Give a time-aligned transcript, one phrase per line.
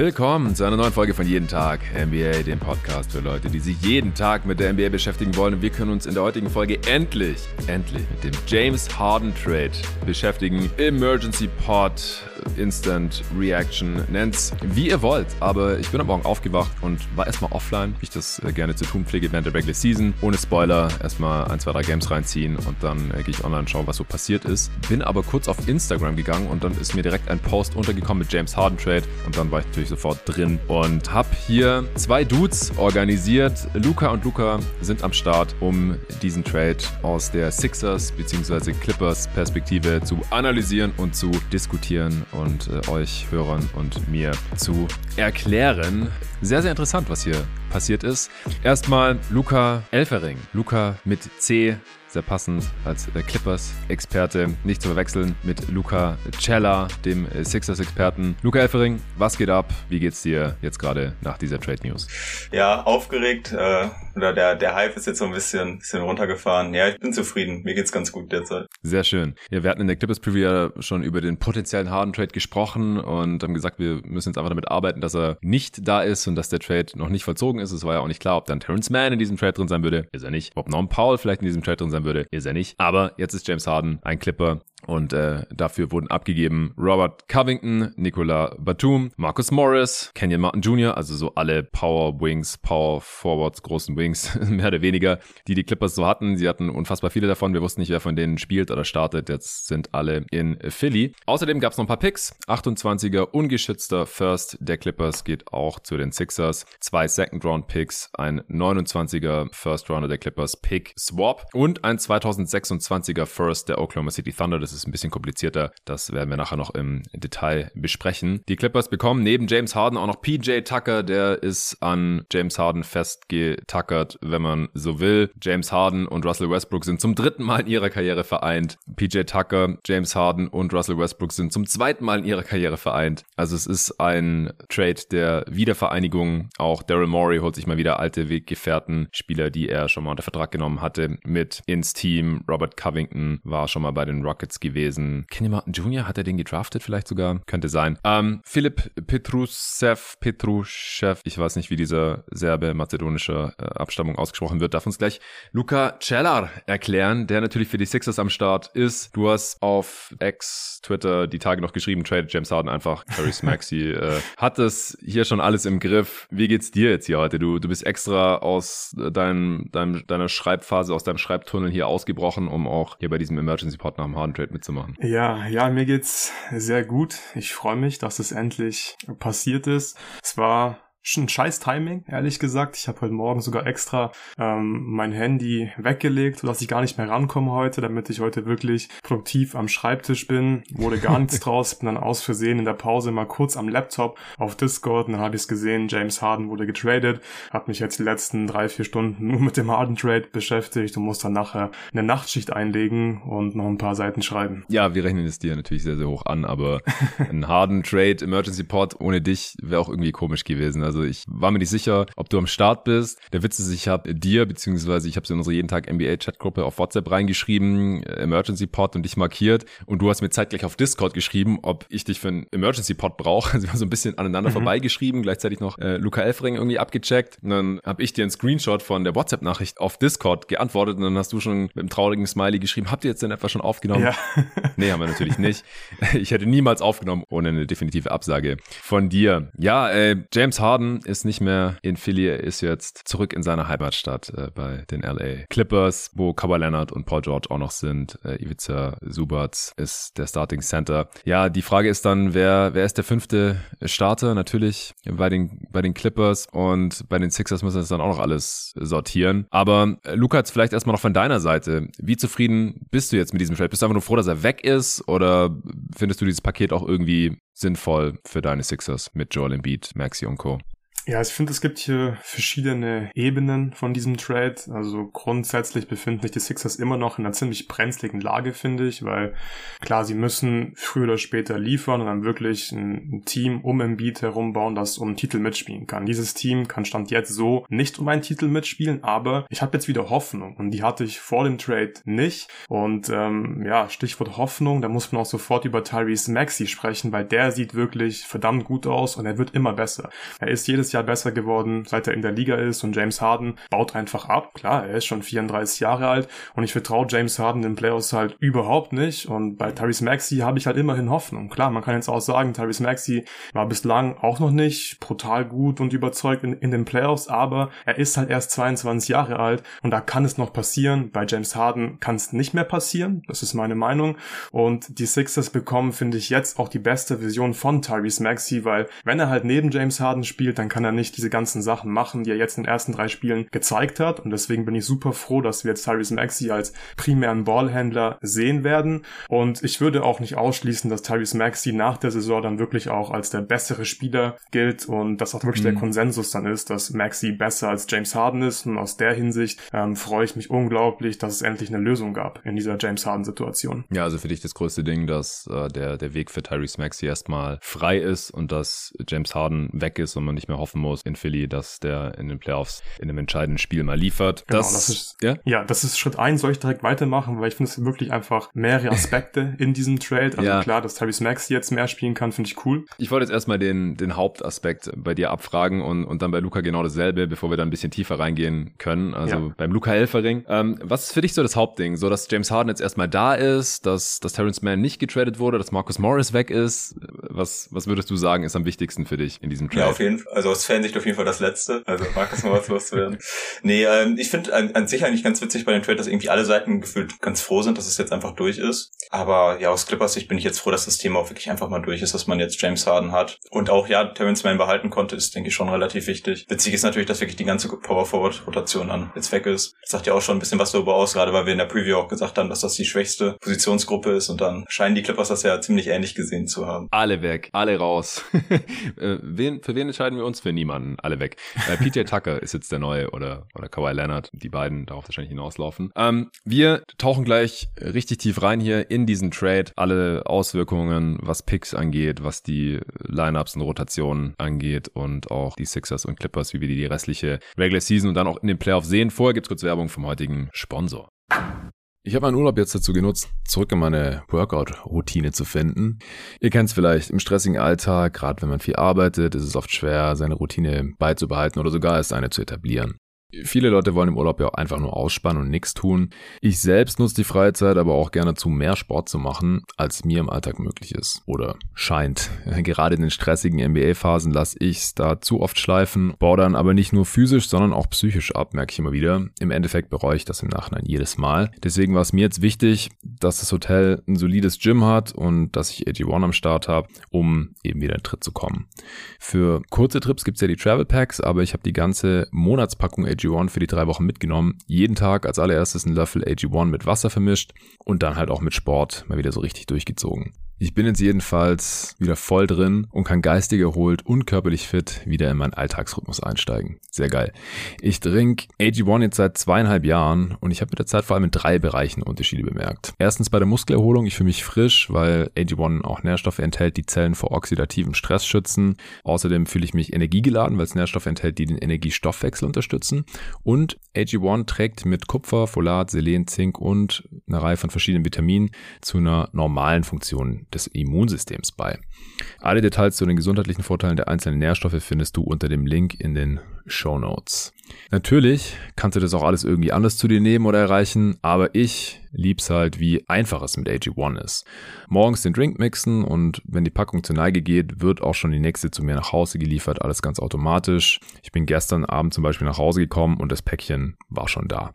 [0.00, 3.78] Willkommen zu einer neuen Folge von Jeden Tag NBA, dem Podcast für Leute, die sich
[3.82, 5.52] jeden Tag mit der NBA beschäftigen wollen.
[5.52, 9.72] Und wir können uns in der heutigen Folge endlich, endlich mit dem James Harden Trade
[10.06, 10.70] beschäftigen.
[10.78, 12.00] Emergency Pod,
[12.56, 15.26] Instant Reaction, nennt's wie ihr wollt.
[15.38, 18.74] Aber ich bin am Morgen aufgewacht und war erstmal offline, wie ich das äh, gerne
[18.74, 20.14] zu tun pflege während der Regular Season.
[20.22, 23.86] Ohne Spoiler, erstmal ein, zwei, drei Games reinziehen und dann äh, gehe ich online schaue,
[23.86, 24.72] was so passiert ist.
[24.88, 28.32] Bin aber kurz auf Instagram gegangen und dann ist mir direkt ein Post untergekommen mit
[28.32, 32.72] James Harden Trade und dann war ich natürlich sofort drin und habe hier zwei Dudes
[32.78, 33.68] organisiert.
[33.74, 38.72] Luca und Luca sind am Start, um diesen Trade aus der Sixers bzw.
[38.72, 46.08] Clippers Perspektive zu analysieren und zu diskutieren und äh, euch Hörern und mir zu erklären.
[46.40, 47.36] Sehr, sehr interessant, was hier
[47.70, 48.30] passiert ist.
[48.62, 50.38] Erstmal Luca Elfering.
[50.54, 51.76] Luca mit C
[52.12, 54.48] sehr passend als Clippers-Experte.
[54.64, 58.36] Nicht zu verwechseln mit Luca Cella, dem Sixers-Experten.
[58.42, 59.72] Luca Elfering, was geht ab?
[59.88, 62.08] Wie geht's dir jetzt gerade nach dieser Trade News?
[62.52, 63.52] Ja, aufgeregt.
[63.52, 66.74] Äh, oder der, der Hype ist jetzt so ein bisschen, bisschen runtergefahren.
[66.74, 67.62] Ja, ich bin zufrieden.
[67.62, 68.66] Mir geht's ganz gut derzeit.
[68.82, 69.34] Sehr schön.
[69.50, 72.98] Ja, wir hatten in der Clippers Preview ja schon über den potenziellen Harden Trade gesprochen
[72.98, 76.34] und haben gesagt, wir müssen jetzt einfach damit arbeiten, dass er nicht da ist und
[76.34, 77.72] dass der Trade noch nicht vollzogen ist.
[77.72, 79.82] Es war ja auch nicht klar, ob dann Terrence Mann in diesem Trade drin sein
[79.82, 80.08] würde.
[80.12, 80.52] Ist er nicht.
[80.56, 82.26] Ob Norm Paul vielleicht in diesem Trade drin sein würde.
[82.30, 82.78] Ist er nicht.
[82.78, 88.54] Aber jetzt ist James Harden ein Clipper und äh, dafür wurden abgegeben Robert Covington, Nicola
[88.58, 94.38] Batum, Marcus Morris, Kenyon Martin Jr., also so alle Power Wings, Power Forwards, großen Wings,
[94.48, 96.36] mehr oder weniger, die die Clippers so hatten.
[96.36, 97.52] Sie hatten unfassbar viele davon.
[97.52, 99.28] Wir wussten nicht, wer von denen spielt oder startet.
[99.28, 101.12] Jetzt sind alle in Philly.
[101.26, 102.34] Außerdem gab es noch ein paar Picks.
[102.48, 106.64] 28er ungeschützter First der Clippers geht auch zu den Sixers.
[106.80, 113.26] Zwei Second Round Picks, ein 29er First Rounder der Clippers Pick Swap und ein 2026er
[113.26, 114.58] First der Oklahoma City Thunder.
[114.58, 115.72] Das ist ein bisschen komplizierter.
[115.84, 118.42] Das werden wir nachher noch im Detail besprechen.
[118.48, 121.02] Die Clippers bekommen neben James Harden auch noch PJ Tucker.
[121.02, 125.30] Der ist an James Harden festgetackert, wenn man so will.
[125.40, 128.78] James Harden und Russell Westbrook sind zum dritten Mal in ihrer Karriere vereint.
[128.96, 133.24] PJ Tucker, James Harden und Russell Westbrook sind zum zweiten Mal in ihrer Karriere vereint.
[133.36, 136.48] Also es ist ein Trade der Wiedervereinigung.
[136.58, 140.22] Auch Daryl Morey holt sich mal wieder alte Weggefährten, Spieler, die er schon mal unter
[140.22, 142.44] Vertrag genommen hatte, mit ins Team.
[142.46, 145.24] Robert Covington war schon mal bei den Rockets gewesen.
[145.30, 147.40] Kenny Martin Jr., hat er den gedraftet vielleicht sogar?
[147.46, 147.98] Könnte sein.
[148.04, 154.74] Ähm, Philipp Petrusev, Petruschev, ich weiß nicht, wie dieser Serbe mazedonischer äh, Abstammung ausgesprochen wird,
[154.74, 155.20] darf uns gleich
[155.52, 159.16] Luca Cellar erklären, der natürlich für die Sixers am Start ist.
[159.16, 163.92] Du hast auf X, Twitter die Tage noch geschrieben, trade James Harden einfach, Paris Maxi,
[163.92, 166.28] äh, hat das hier schon alles im Griff.
[166.30, 167.38] Wie geht's dir jetzt hier heute?
[167.38, 172.66] Du, du bist extra aus deinem, deinem, deiner Schreibphase, aus deinem Schreibtunnel hier ausgebrochen, um
[172.66, 174.96] auch hier bei diesem Emergency Pod nach dem Harden Trade mitzumachen.
[175.00, 177.18] Ja, ja, mir geht's sehr gut.
[177.34, 179.98] Ich freue mich, dass es endlich passiert ist.
[180.22, 182.76] Es war schon scheiß Timing, ehrlich gesagt.
[182.76, 187.08] Ich habe heute Morgen sogar extra ähm, mein Handy weggelegt, sodass ich gar nicht mehr
[187.08, 190.62] rankomme heute, damit ich heute wirklich produktiv am Schreibtisch bin.
[190.72, 194.18] Wurde gar nichts draus, bin dann aus Versehen in der Pause mal kurz am Laptop
[194.36, 197.20] auf Discord und dann habe ich es gesehen, James Harden wurde getradet.
[197.50, 201.18] Habe mich jetzt die letzten drei, vier Stunden nur mit dem Harden-Trade beschäftigt und muss
[201.18, 204.64] dann nachher eine Nachtschicht einlegen und noch ein paar Seiten schreiben.
[204.68, 206.82] Ja, wir rechnen es dir natürlich sehr, sehr hoch an, aber
[207.18, 210.82] ein Harden-Trade, Emergency Pod ohne dich wäre auch irgendwie komisch gewesen.
[210.82, 213.18] Also ich war mir nicht sicher, ob du am Start bist.
[213.32, 216.64] Der Witz ist, ich habe dir, beziehungsweise ich habe es in unsere jeden Tag NBA-Chatgruppe
[216.64, 219.64] auf WhatsApp reingeschrieben, äh, Emergency Pod und dich markiert.
[219.86, 223.16] Und du hast mir zeitgleich auf Discord geschrieben, ob ich dich für einen Emergency Pod
[223.16, 223.50] brauche.
[223.60, 224.54] Also wir haben so ein bisschen aneinander mhm.
[224.54, 227.38] vorbeigeschrieben, gleichzeitig noch äh, Luca Elfring irgendwie abgecheckt.
[227.42, 231.18] Und dann habe ich dir einen Screenshot von der WhatsApp-Nachricht auf Discord geantwortet und dann
[231.18, 234.04] hast du schon mit einem traurigen Smiley geschrieben, habt ihr jetzt denn etwa schon aufgenommen?
[234.04, 234.14] Ja.
[234.76, 235.64] nee, haben wir natürlich nicht.
[236.14, 239.50] Ich hätte niemals aufgenommen ohne eine definitive Absage von dir.
[239.58, 243.68] Ja, äh, James Harden ist nicht mehr in Philly, er ist jetzt zurück in seiner
[243.68, 248.18] Heimatstadt äh, bei den LA Clippers, wo Kawhi Leonard und Paul George auch noch sind.
[248.24, 251.08] Äh, Ivica Subac ist der Starting Center.
[251.24, 254.34] Ja, die Frage ist dann, wer, wer ist der fünfte Starter?
[254.34, 258.18] Natürlich bei den, bei den Clippers und bei den Sixers müssen das dann auch noch
[258.18, 259.46] alles sortieren.
[259.50, 261.88] Aber äh, jetzt vielleicht erstmal noch von deiner Seite.
[261.98, 263.68] Wie zufrieden bist du jetzt mit diesem Trade?
[263.68, 265.56] Bist du einfach nur froh, dass er weg ist oder
[265.96, 270.38] findest du dieses Paket auch irgendwie sinnvoll für deine Sixers mit Joel Embiid, Maxi und
[270.38, 270.58] Co.?
[271.06, 274.56] Ja, ich finde, es gibt hier verschiedene Ebenen von diesem Trade.
[274.70, 279.02] Also grundsätzlich befinden sich die Sixers immer noch in einer ziemlich brenzligen Lage, finde ich,
[279.02, 279.34] weil
[279.80, 284.52] klar, sie müssen früher oder später liefern und dann wirklich ein, Team um Embiid herum
[284.52, 286.06] bauen, das um einen Titel mitspielen kann.
[286.06, 289.88] Dieses Team kann Stand jetzt so nicht um einen Titel mitspielen, aber ich habe jetzt
[289.88, 292.48] wieder Hoffnung und die hatte ich vor dem Trade nicht.
[292.68, 297.24] Und ähm, ja, Stichwort Hoffnung, da muss man auch sofort über Tyrese Maxi sprechen, weil
[297.24, 300.10] der sieht wirklich verdammt gut aus und er wird immer besser.
[300.38, 302.84] Er ist jedes Jahr besser geworden, seit er in der Liga ist.
[302.84, 304.54] Und James Harden baut einfach ab.
[304.54, 306.28] Klar, er ist schon 34 Jahre alt.
[306.54, 309.26] Und ich vertraue James Harden in Playoffs halt überhaupt nicht.
[309.26, 311.48] Und bei Tyrese Maxi habe ich halt immerhin Hoffnung.
[311.48, 315.80] Klar, man kann jetzt auch sagen, Tyrese Maxi war bislang auch noch nicht brutal gut
[315.80, 319.62] und überzeugt in, in den Playoffs, aber er ist halt erst 22 Jahre alt.
[319.82, 321.10] Und da kann es noch passieren.
[321.10, 324.16] Bei James Harden kann es nicht mehr passieren, das ist meine Meinung.
[324.50, 328.88] Und die Sixers bekommen, finde ich, jetzt auch die beste Version von Tyrese Maxi, weil
[329.04, 332.24] wenn er halt neben James Harden spielt, dann kann er nicht diese ganzen Sachen machen,
[332.24, 334.20] die er jetzt in den ersten drei Spielen gezeigt hat.
[334.20, 338.64] Und deswegen bin ich super froh, dass wir jetzt Tyrese Maxey als primären Ballhändler sehen
[338.64, 339.04] werden.
[339.28, 343.10] Und ich würde auch nicht ausschließen, dass Tyrese Maxey nach der Saison dann wirklich auch
[343.10, 345.70] als der bessere Spieler gilt und dass auch wirklich mhm.
[345.70, 348.66] der Konsensus dann ist, dass Maxey besser als James Harden ist.
[348.66, 352.44] Und aus der Hinsicht ähm, freue ich mich unglaublich, dass es endlich eine Lösung gab
[352.44, 353.84] in dieser James Harden Situation.
[353.90, 357.08] Ja, also für dich das größte Ding, dass äh, der, der Weg für Tyrese Maxey
[357.08, 361.02] erstmal frei ist und dass James Harden weg ist und man nicht mehr hoffen muss
[361.02, 364.44] in Philly, dass der in den Playoffs in einem entscheidenden Spiel mal liefert.
[364.46, 365.36] Genau, das, das ist, ja?
[365.44, 368.50] ja, das ist Schritt eins, soll ich direkt weitermachen, weil ich finde es wirklich einfach
[368.54, 370.38] mehrere Aspekte in diesem Trade.
[370.38, 370.62] Also ja.
[370.62, 372.84] klar, dass Tyrese Max jetzt mehr spielen kann, finde ich cool.
[372.98, 376.60] Ich wollte jetzt erstmal den, den Hauptaspekt bei dir abfragen und, und dann bei Luca
[376.60, 379.14] genau dasselbe, bevor wir da ein bisschen tiefer reingehen können.
[379.14, 379.54] Also ja.
[379.56, 380.44] beim Luca Helfering.
[380.48, 381.96] Ähm, was ist für dich so das Hauptding?
[381.96, 385.58] So, dass James Harden jetzt erstmal da ist, dass, dass Terrence Mann nicht getradet wurde,
[385.58, 386.94] dass Marcus Morris weg ist.
[387.22, 389.80] Was, was würdest du sagen, ist am wichtigsten für dich in diesem Trade?
[389.80, 390.32] Ja, auf jeden Fall.
[390.34, 391.82] Also aus Fansicht auf jeden Fall das Letzte.
[391.86, 393.18] Also Marcus Morris loszuwerden.
[393.62, 396.30] Nee, ähm, ich finde an, an sich eigentlich ganz witzig bei dem Trade, dass irgendwie
[396.30, 398.92] alle Seiten gefühlt ganz froh sind, dass es jetzt einfach durch ist.
[399.10, 401.68] Aber ja, aus Clippers Sicht bin ich jetzt froh, dass das Thema auch wirklich einfach
[401.68, 403.38] mal durch ist, dass man jetzt James Harden hat.
[403.50, 406.46] Und auch, ja, Terrence Mann behalten konnte, ist, denke ich, schon relativ wichtig.
[406.48, 409.74] Witzig ist natürlich, dass wirklich die ganze Power-Forward-Rotation dann jetzt weg ist.
[409.82, 411.66] Das sagt ja auch schon ein bisschen was darüber aus, gerade weil wir in der
[411.66, 415.28] Preview auch gesagt haben, dass das die schwächste Positionsgruppe ist und dann scheinen die Clippers
[415.28, 416.88] das ja ziemlich ähnlich gesehen zu haben.
[416.90, 418.24] Alle weg, alle raus.
[418.96, 420.40] Äh, wen, für wen entscheiden wir uns?
[420.40, 420.96] Für niemanden.
[421.00, 421.36] Alle weg.
[421.68, 424.30] Äh, PJ Tucker ist jetzt der neue oder, oder Kawhi Leonard.
[424.32, 425.92] Die beiden darauf wahrscheinlich hinauslaufen.
[425.96, 429.72] Ähm, wir tauchen gleich richtig tief rein hier in diesen Trade.
[429.76, 436.04] Alle Auswirkungen, was Picks angeht, was die Lineups und Rotationen angeht und auch die Sixers
[436.04, 439.10] und Clippers, wie wir die restliche Regular Season und dann auch in den Playoffs sehen.
[439.10, 441.08] Vorher gibt's kurz Werbung vom heutigen Sponsor.
[442.02, 445.98] Ich habe meinen Urlaub jetzt dazu genutzt, zurück in meine Workout-Routine zu finden.
[446.40, 449.70] Ihr kennt es vielleicht, im stressigen Alltag, gerade wenn man viel arbeitet, ist es oft
[449.70, 452.96] schwer, seine Routine beizubehalten oder sogar erst eine zu etablieren.
[453.44, 456.10] Viele Leute wollen im Urlaub ja einfach nur ausspannen und nichts tun.
[456.40, 460.20] Ich selbst nutze die Freizeit aber auch gerne zu mehr Sport zu machen, als mir
[460.20, 461.22] im Alltag möglich ist.
[461.26, 462.30] Oder scheint.
[462.62, 466.74] Gerade in den stressigen NBA-Phasen lasse ich es da zu oft schleifen, baue dann aber
[466.74, 469.26] nicht nur physisch, sondern auch psychisch ab, merke ich immer wieder.
[469.38, 471.50] Im Endeffekt bereue ich das im Nachhinein jedes Mal.
[471.62, 475.70] Deswegen war es mir jetzt wichtig, dass das Hotel ein solides Gym hat und dass
[475.70, 478.66] ich AG1 am Start habe, um eben wieder in Tritt zu kommen.
[479.18, 483.50] Für kurze Trips gibt's ja die Travel Packs, aber ich habe die ganze Monatspackung AG1
[483.50, 484.58] für die drei Wochen mitgenommen.
[484.66, 487.52] Jeden Tag als allererstes ein Löffel AG1 mit Wasser vermischt
[487.84, 490.32] und dann halt auch mit Sport mal wieder so richtig durchgezogen.
[490.62, 495.30] Ich bin jetzt jedenfalls wieder voll drin und kann geistig erholt und körperlich fit wieder
[495.30, 496.80] in meinen Alltagsrhythmus einsteigen.
[496.90, 497.32] Sehr geil.
[497.80, 501.24] Ich trinke AG1 jetzt seit zweieinhalb Jahren und ich habe mit der Zeit vor allem
[501.24, 502.92] in drei Bereichen Unterschiede bemerkt.
[502.98, 507.14] Erstens bei der Muskelerholung, ich fühle mich frisch, weil AG1 auch Nährstoffe enthält, die Zellen
[507.14, 508.76] vor oxidativen Stress schützen.
[509.02, 513.06] Außerdem fühle ich mich energiegeladen, weil es Nährstoffe enthält, die den Energiestoffwechsel unterstützen.
[513.42, 518.50] Und AG1 trägt mit Kupfer, Folat, Selen, Zink und einer Reihe von verschiedenen Vitaminen
[518.82, 521.78] zu einer normalen Funktion des Immunsystems bei.
[522.40, 526.14] Alle Details zu den gesundheitlichen Vorteilen der einzelnen Nährstoffe findest du unter dem Link in
[526.14, 527.52] den Show Notes.
[527.90, 532.00] Natürlich kannst du das auch alles irgendwie anders zu dir nehmen oder erreichen, aber ich
[532.12, 534.44] lieb's halt, wie einfach es mit AG1 ist.
[534.88, 538.40] Morgens den Drink mixen und wenn die Packung zur Neige geht, wird auch schon die
[538.40, 541.00] nächste zu mir nach Hause geliefert, alles ganz automatisch.
[541.22, 544.72] Ich bin gestern Abend zum Beispiel nach Hause gekommen und das Päckchen war schon da.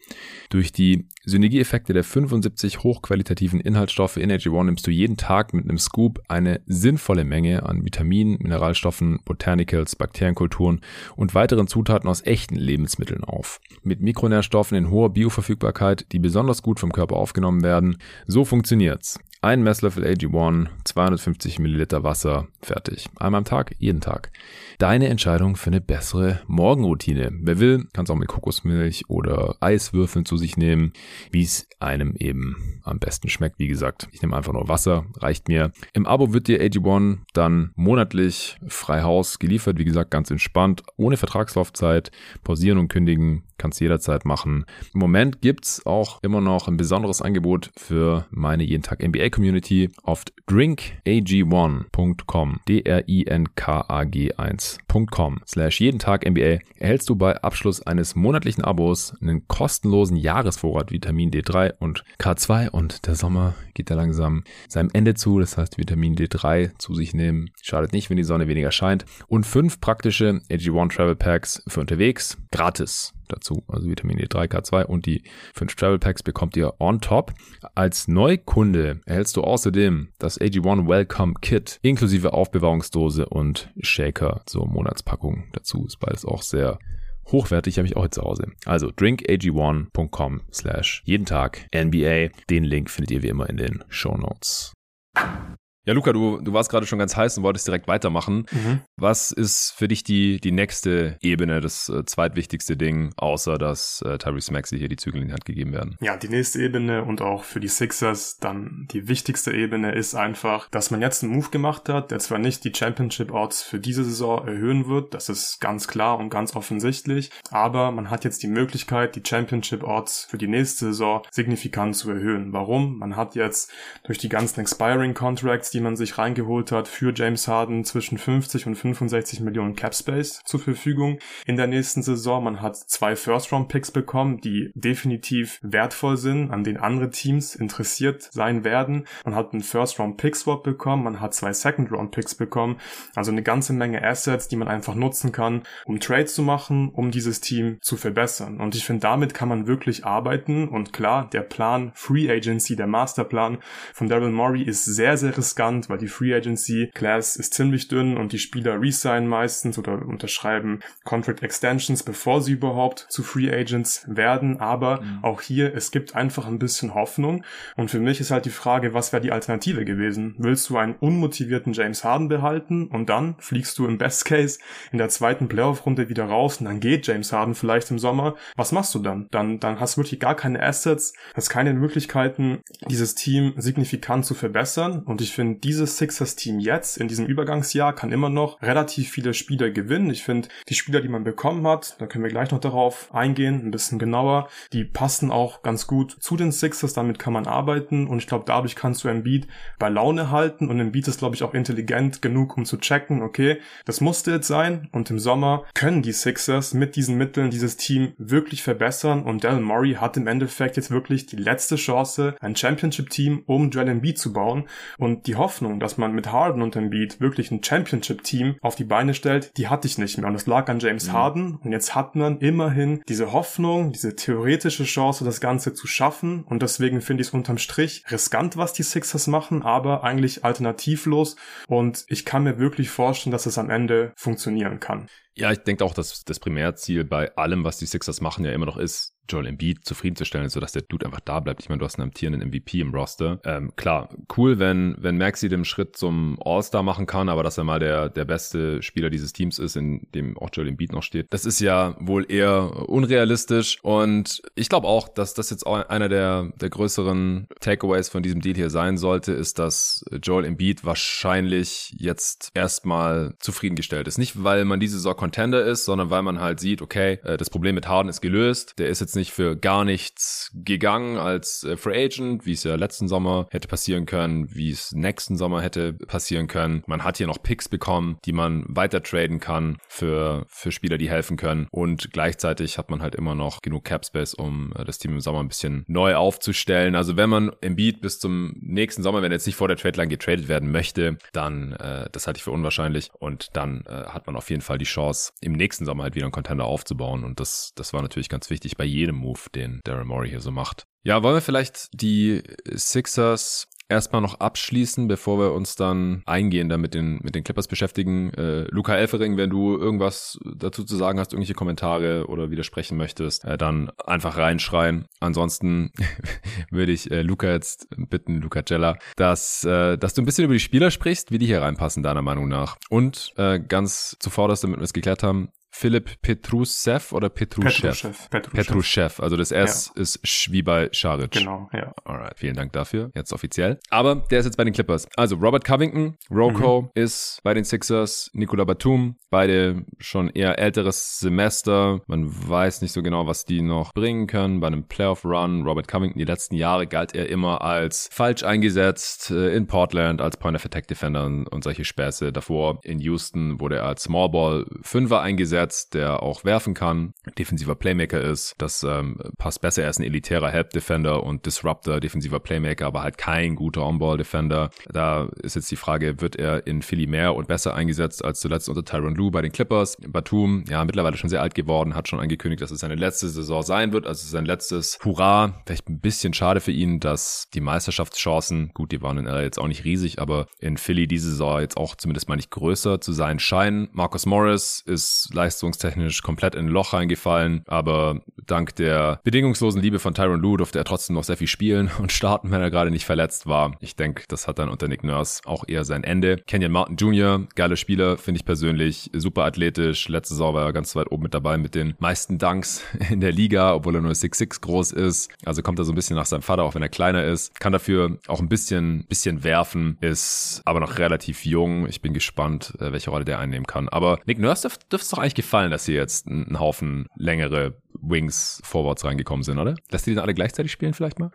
[0.50, 5.78] Durch die Synergieeffekte der 75 hochqualitativen Inhaltsstoffe in AG1 nimmst du jeden Tag mit einem
[5.78, 10.82] Scoop eine sinnvolle Menge an Vitaminen, Mineralstoffen, Botanicals, Bakterienkulturen
[11.16, 13.60] und weiteren Zutaten aus echten Lebensmitteln auf.
[13.84, 17.98] Mit Mikronährstoffen in hoher Bioverfügbarkeit, die besonders gut vom Körper aufgenommen werden.
[18.28, 19.20] So funktioniert's.
[19.46, 23.08] Ein Messlöffel AG1, 250 Milliliter Wasser, fertig.
[23.18, 24.32] Einmal am Tag, jeden Tag.
[24.80, 27.30] Deine Entscheidung für eine bessere Morgenroutine.
[27.32, 30.94] Wer will, kann es auch mit Kokosmilch oder Eiswürfeln zu sich nehmen,
[31.30, 33.60] wie es einem eben am besten schmeckt.
[33.60, 35.72] Wie gesagt, ich nehme einfach nur Wasser, reicht mir.
[35.94, 39.78] Im Abo wird dir AG1 dann monatlich frei Haus geliefert.
[39.78, 42.10] Wie gesagt, ganz entspannt, ohne Vertragslaufzeit,
[42.44, 44.66] pausieren und kündigen kannst jederzeit machen.
[44.94, 49.90] Im Moment gibt's auch immer noch ein besonderes Angebot für meine jeden Tag NBA Community
[50.04, 59.48] auf drinkag1.com, D-R-I-N-K-A-G1.com slash jeden Tag NBA erhältst du bei Abschluss eines monatlichen Abos einen
[59.48, 65.40] kostenlosen Jahresvorrat Vitamin D3 und K2 und der Sommer geht da langsam seinem Ende zu.
[65.40, 67.50] Das heißt, Vitamin D3 zu sich nehmen.
[67.62, 69.06] Schadet nicht, wenn die Sonne weniger scheint.
[69.28, 73.64] Und fünf praktische AG1 Travel Packs für unterwegs gratis dazu.
[73.68, 77.34] Also Vitamin D3, K2 und die fünf Travel Packs bekommt ihr on top.
[77.74, 85.46] Als Neukunde erhältst du außerdem das AG1 Welcome Kit inklusive Aufbewahrungsdose und Shaker zur Monatspackung
[85.54, 85.86] dazu.
[85.86, 86.80] Ist beides auch sehr
[87.32, 88.52] hochwertig, habe ich auch jetzt zu Hause.
[88.66, 92.30] Also drinkag1.com slash jeden Tag NBA.
[92.50, 94.74] Den Link findet ihr wie immer in den Show Notes.
[95.86, 98.48] Ja, Luca, du, du warst gerade schon ganz heiß und wolltest direkt weitermachen.
[98.52, 98.82] Mhm.
[98.98, 104.18] Was ist für dich die, die nächste Ebene, das äh, zweitwichtigste Ding, außer dass äh,
[104.18, 105.96] Tyrese Maxey hier die Zügel in die Hand gegeben werden?
[106.02, 110.70] Ja, die nächste Ebene und auch für die Sixers dann die wichtigste Ebene ist einfach,
[110.70, 114.04] dass man jetzt einen Move gemacht hat, der zwar nicht die Championship Odds für diese
[114.04, 118.48] Saison erhöhen wird, das ist ganz klar und ganz offensichtlich, aber man hat jetzt die
[118.48, 122.54] Möglichkeit, die Championship Odds für die nächste Saison signifikant zu erhöhen.
[122.54, 122.98] Warum?
[122.98, 123.72] Man hat jetzt
[124.04, 128.66] durch die ganzen Expiring Contracts, die man sich reingeholt hat, für James Harden zwischen 50
[128.66, 132.46] und 65 Millionen Cap Space zur Verfügung in der nächsten Saison.
[132.46, 138.64] Man hat zwei First-Round-Picks bekommen, die definitiv wertvoll sind, an denen andere Teams interessiert sein
[138.64, 139.06] werden.
[139.26, 142.78] Man hat einen First-Round-Pick-Swap bekommen, man hat zwei Second-Round-Picks bekommen.
[143.14, 147.12] Also eine ganze Menge Assets, die man einfach nutzen kann, um Trades zu machen, um
[147.12, 148.62] dieses Team zu verbessern.
[148.62, 150.70] Und ich finde, damit kann man wirklich arbeiten.
[150.70, 153.58] Und klar, der Plan Free Agency, der Masterplan
[153.94, 158.18] von Daryl Morey ist sehr, sehr riskant, weil die Free Agency Class ist ziemlich dünn
[158.18, 164.06] und die Spieler resign meistens oder unterschreiben Contract Extensions, bevor sie überhaupt zu Free Agents
[164.08, 164.60] werden.
[164.60, 165.24] Aber mhm.
[165.24, 167.44] auch hier, es gibt einfach ein bisschen Hoffnung.
[167.76, 170.36] Und für mich ist halt die Frage, was wäre die Alternative gewesen?
[170.38, 174.60] Willst du einen unmotivierten James Harden behalten und dann fliegst du im Best Case
[174.92, 178.36] in der zweiten Playoff-Runde wieder raus und dann geht James Harden vielleicht im Sommer.
[178.56, 179.28] Was machst du dann?
[179.32, 184.34] Dann, dann hast du wirklich gar keine Assets, hast keine Möglichkeiten, dieses Team signifikant zu
[184.34, 185.04] verbessern.
[185.04, 189.70] Und ich finde, dieses Sixers-Team jetzt in diesem Übergangsjahr kann immer noch relativ viele Spieler
[189.70, 190.10] gewinnen.
[190.10, 193.66] Ich finde, die Spieler, die man bekommen hat, da können wir gleich noch darauf eingehen,
[193.66, 198.08] ein bisschen genauer, die passen auch ganz gut zu den Sixers, damit kann man arbeiten.
[198.08, 199.48] Und ich glaube, dadurch kannst du Embiid
[199.80, 200.70] bei Laune halten.
[200.70, 204.48] Und Embiid ist, glaube ich, auch intelligent genug, um zu checken, okay, das musste jetzt
[204.48, 204.90] sein.
[204.92, 209.24] Und im Sommer können die Sixers mit diesen Mitteln dieses Team wirklich verbessern.
[209.24, 213.90] Und Daryl Murray hat im Endeffekt jetzt wirklich die letzte Chance, ein Championship-Team um Joel
[213.90, 214.68] Embiid zu bauen.
[214.98, 215.36] Und die
[215.80, 219.88] dass man mit Harden und Embiid wirklich ein Championship-Team auf die Beine stellt, die hatte
[219.88, 220.28] ich nicht mehr.
[220.28, 221.14] Und das lag an James mhm.
[221.14, 221.56] Harden.
[221.64, 226.44] Und jetzt hat man immerhin diese Hoffnung, diese theoretische Chance, das Ganze zu schaffen.
[226.44, 231.36] Und deswegen finde ich es unterm Strich riskant, was die Sixers machen, aber eigentlich alternativlos.
[231.68, 235.08] Und ich kann mir wirklich vorstellen, dass es am Ende funktionieren kann.
[235.38, 238.66] Ja, ich denke auch, dass das Primärziel bei allem, was die Sixers machen, ja immer
[238.66, 241.62] noch ist, Joel Embiid zufriedenzustellen, sodass der Dude einfach da bleibt.
[241.62, 243.40] Ich meine, du hast einen amtierenden MVP im Roster.
[243.44, 247.64] Ähm, klar, cool, wenn, wenn Maxi den Schritt zum All-Star machen kann, aber dass er
[247.64, 251.28] mal der, der beste Spieler dieses Teams ist, in dem auch Joel Embiid noch steht.
[251.32, 256.10] Das ist ja wohl eher unrealistisch und ich glaube auch, dass das jetzt auch einer
[256.10, 261.94] der, der größeren Takeaways von diesem Deal hier sein sollte, ist, dass Joel Embiid wahrscheinlich
[261.98, 264.18] jetzt erstmal zufriedengestellt ist.
[264.18, 267.50] Nicht, weil man diese Saison Contender ist, sondern weil man halt sieht, okay, äh, das
[267.50, 268.76] Problem mit Harden ist gelöst.
[268.78, 272.76] Der ist jetzt nicht für gar nichts gegangen als äh, Free Agent, wie es ja
[272.76, 276.84] letzten Sommer hätte passieren können, wie es nächsten Sommer hätte passieren können.
[276.86, 281.10] Man hat hier noch Picks bekommen, die man weiter traden kann für, für Spieler, die
[281.10, 281.68] helfen können.
[281.72, 285.22] Und gleichzeitig hat man halt immer noch genug Cap Space, um äh, das Team im
[285.22, 286.94] Sommer ein bisschen neu aufzustellen.
[286.94, 290.10] Also wenn man Embiid bis zum nächsten Sommer, wenn jetzt nicht vor der Trade Line
[290.10, 293.10] getradet werden möchte, dann, äh, das halte ich für unwahrscheinlich.
[293.18, 296.26] Und dann äh, hat man auf jeden Fall die Chance, im nächsten Sommer halt wieder
[296.26, 297.24] einen Contender aufzubauen.
[297.24, 300.42] Und das, das war natürlich ganz wichtig bei jedem jedem Move, den Daryl Morey hier
[300.42, 300.88] so macht.
[301.04, 302.42] Ja, wollen wir vielleicht die
[302.74, 307.68] Sixers erstmal noch abschließen, bevor wir uns dann eingehen, dann mit den, mit den Clippers
[307.68, 308.34] beschäftigen.
[308.34, 313.46] Äh, Luca Elfering, wenn du irgendwas dazu zu sagen hast, irgendwelche Kommentare oder widersprechen möchtest,
[313.46, 315.06] äh, dann einfach reinschreien.
[315.20, 315.92] Ansonsten
[316.72, 320.54] würde ich äh, Luca jetzt bitten, Luca Cella, dass, äh, dass du ein bisschen über
[320.54, 322.78] die Spieler sprichst, wie die hier reinpassen, deiner Meinung nach.
[322.90, 327.90] Und äh, ganz zuvor, dass damit wir es geklärt haben, Philipp Petrusev oder Petruschew?
[327.90, 328.30] Petruschew.
[328.30, 328.56] Petruschew.
[328.56, 329.22] Petruschew.
[329.22, 330.02] Also das S ja.
[330.02, 331.32] ist Sch wie bei Scharic.
[331.32, 331.92] Genau, ja.
[332.06, 333.12] Alright, vielen Dank dafür.
[333.14, 333.80] Jetzt offiziell.
[333.90, 335.06] Aber der ist jetzt bei den Clippers.
[335.18, 336.90] Also Robert Covington, Rocco mhm.
[336.94, 342.00] ist bei den Sixers, Nikola Batum, beide schon eher älteres Semester.
[342.08, 344.62] Man weiß nicht so genau, was die noch bringen können.
[344.62, 349.54] Bei einem Playoff-Run, Robert Covington, die letzten Jahre galt er immer als falsch eingesetzt äh,
[349.54, 352.32] in Portland, als Point-of-Attack-Defender und solche Späße.
[352.32, 358.22] Davor in Houston wurde er als Smallball-Fünfer eingesetzt Stats, der auch werfen kann, defensiver Playmaker
[358.22, 358.56] ist.
[358.58, 359.84] Das ähm, passt besser.
[359.84, 364.18] Er ist ein elitärer Help Defender und Disruptor, defensiver Playmaker, aber halt kein guter On-Ball
[364.18, 364.70] Defender.
[364.92, 368.70] Da ist jetzt die Frage, wird er in Philly mehr und besser eingesetzt als zuletzt
[368.70, 369.98] unter Tyron Lue bei den Clippers?
[370.08, 373.64] Batum, ja, mittlerweile schon sehr alt geworden, hat schon angekündigt, dass es seine letzte Saison
[373.64, 375.62] sein wird, also sein letztes Hurra.
[375.66, 379.60] Vielleicht ein bisschen schade für ihn, dass die Meisterschaftschancen, gut, die waren in LA jetzt
[379.60, 383.14] auch nicht riesig, aber in Philly diese Saison jetzt auch zumindest mal nicht größer zu
[383.14, 383.90] sein scheinen.
[383.94, 390.00] Marcus Morris ist leicht leistungstechnisch komplett in ein Loch reingefallen, aber dank der bedingungslosen Liebe
[390.00, 392.92] von Tyron Lue durfte er trotzdem noch sehr viel spielen und starten, wenn er gerade
[392.92, 393.78] nicht verletzt war.
[393.80, 396.38] Ich denke, das hat dann unter Nick Nurse auch eher sein Ende.
[396.46, 400.10] Kenyon Martin Jr., geiler Spieler, finde ich persönlich, super athletisch.
[400.10, 403.32] Letzte Saison war er ganz weit oben mit dabei mit den meisten Dunks in der
[403.32, 405.32] Liga, obwohl er nur 6'6 groß ist.
[405.46, 407.58] Also kommt er so ein bisschen nach seinem Vater, auch wenn er kleiner ist.
[407.60, 411.88] Kann dafür auch ein bisschen, bisschen werfen, ist aber noch relativ jung.
[411.88, 413.88] Ich bin gespannt, äh, welche Rolle der einnehmen kann.
[413.90, 418.62] Aber Nick Nurse dürfte es doch eigentlich gefallen, dass sie jetzt einen Haufen längere Wings
[418.64, 419.76] Forwards reingekommen sind, oder?
[419.92, 421.32] Lässt die den alle gleichzeitig spielen vielleicht mal?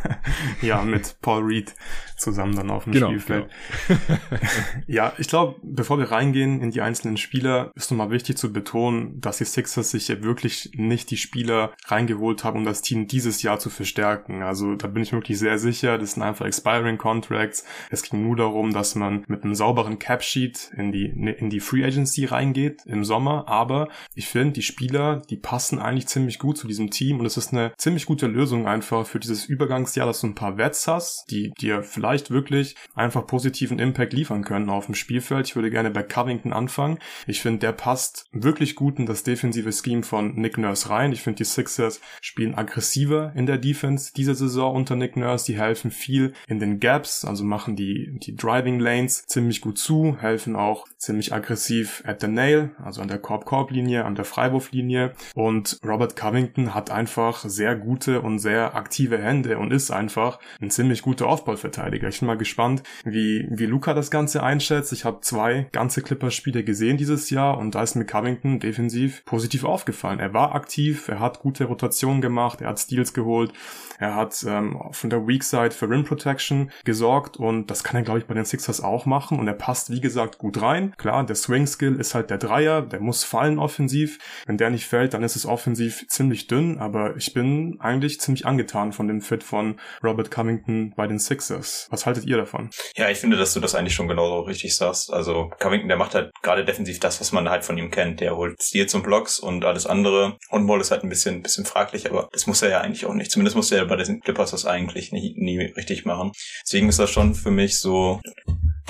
[0.62, 1.74] ja, mit Paul Reed
[2.16, 3.50] zusammen dann auf dem genau, Spielfeld.
[3.88, 4.10] Genau.
[4.86, 9.20] ja, ich glaube, bevor wir reingehen in die einzelnen Spieler, ist nochmal wichtig zu betonen,
[9.20, 13.42] dass die Sixers sich ja wirklich nicht die Spieler reingeholt haben, um das Team dieses
[13.42, 14.42] Jahr zu verstärken.
[14.42, 17.64] Also da bin ich wirklich sehr sicher, das sind einfach expiring Contracts.
[17.90, 21.60] Es ging nur darum, dass man mit einem sauberen Cap Sheet in die, in die
[21.60, 23.48] Free Agency reingeht im Sommer.
[23.48, 27.36] Aber ich finde, die Spieler, die passen eigentlich ziemlich gut zu diesem Team und es
[27.36, 31.30] ist eine ziemlich gute Lösung einfach für dieses Übergangsjahr, dass du ein paar Wets hast,
[31.30, 35.48] die dir vielleicht wirklich einfach positiven Impact liefern können auf dem Spielfeld.
[35.48, 36.98] Ich würde gerne bei Covington anfangen.
[37.26, 41.12] Ich finde, der passt wirklich gut in das defensive Scheme von Nick Nurse rein.
[41.12, 45.46] Ich finde, die Sixers spielen aggressiver in der Defense diese Saison unter Nick Nurse.
[45.46, 50.16] Die helfen viel in den Gaps, also machen die, die Driving Lanes ziemlich gut zu,
[50.20, 55.79] helfen auch ziemlich aggressiv at the nail, also an der Korb-Korb-Linie, an der Freiwurflinie und
[55.82, 61.00] Robert Covington hat einfach sehr gute und sehr aktive Hände und ist einfach ein ziemlich
[61.00, 62.08] guter Aufballverteidiger.
[62.08, 64.92] Ich bin mal gespannt, wie, wie Luca das Ganze einschätzt.
[64.92, 69.64] Ich habe zwei ganze Clippers-Spiele gesehen dieses Jahr und da ist mir Covington defensiv positiv
[69.64, 70.20] aufgefallen.
[70.20, 73.52] Er war aktiv, er hat gute Rotationen gemacht, er hat Steals geholt,
[74.00, 78.02] er hat ähm, von der Weak Side für Rim Protection gesorgt und das kann er,
[78.02, 80.94] glaube ich, bei den Sixers auch machen und er passt, wie gesagt, gut rein.
[80.96, 84.18] Klar, der Swing Skill ist halt der Dreier, der muss fallen offensiv.
[84.46, 88.46] Wenn der nicht fällt, dann ist es offensiv ziemlich dünn, aber ich bin eigentlich ziemlich
[88.46, 91.86] angetan von dem Fit von Robert Covington bei den Sixers.
[91.90, 92.70] Was haltet ihr davon?
[92.96, 95.12] Ja, ich finde, dass du das eigentlich schon genauso richtig sagst.
[95.12, 98.20] Also Covington, der macht halt gerade defensiv das, was man halt von ihm kennt.
[98.20, 100.38] Der holt Stil zum Blocks und alles andere.
[100.50, 103.12] On Ball ist halt ein bisschen, bisschen fraglich, aber das muss er ja eigentlich auch
[103.12, 103.30] nicht.
[103.30, 106.32] Zumindest muss er bei den Clippers das eigentlich nie, nie richtig machen.
[106.64, 108.20] Deswegen ist das schon für mich so,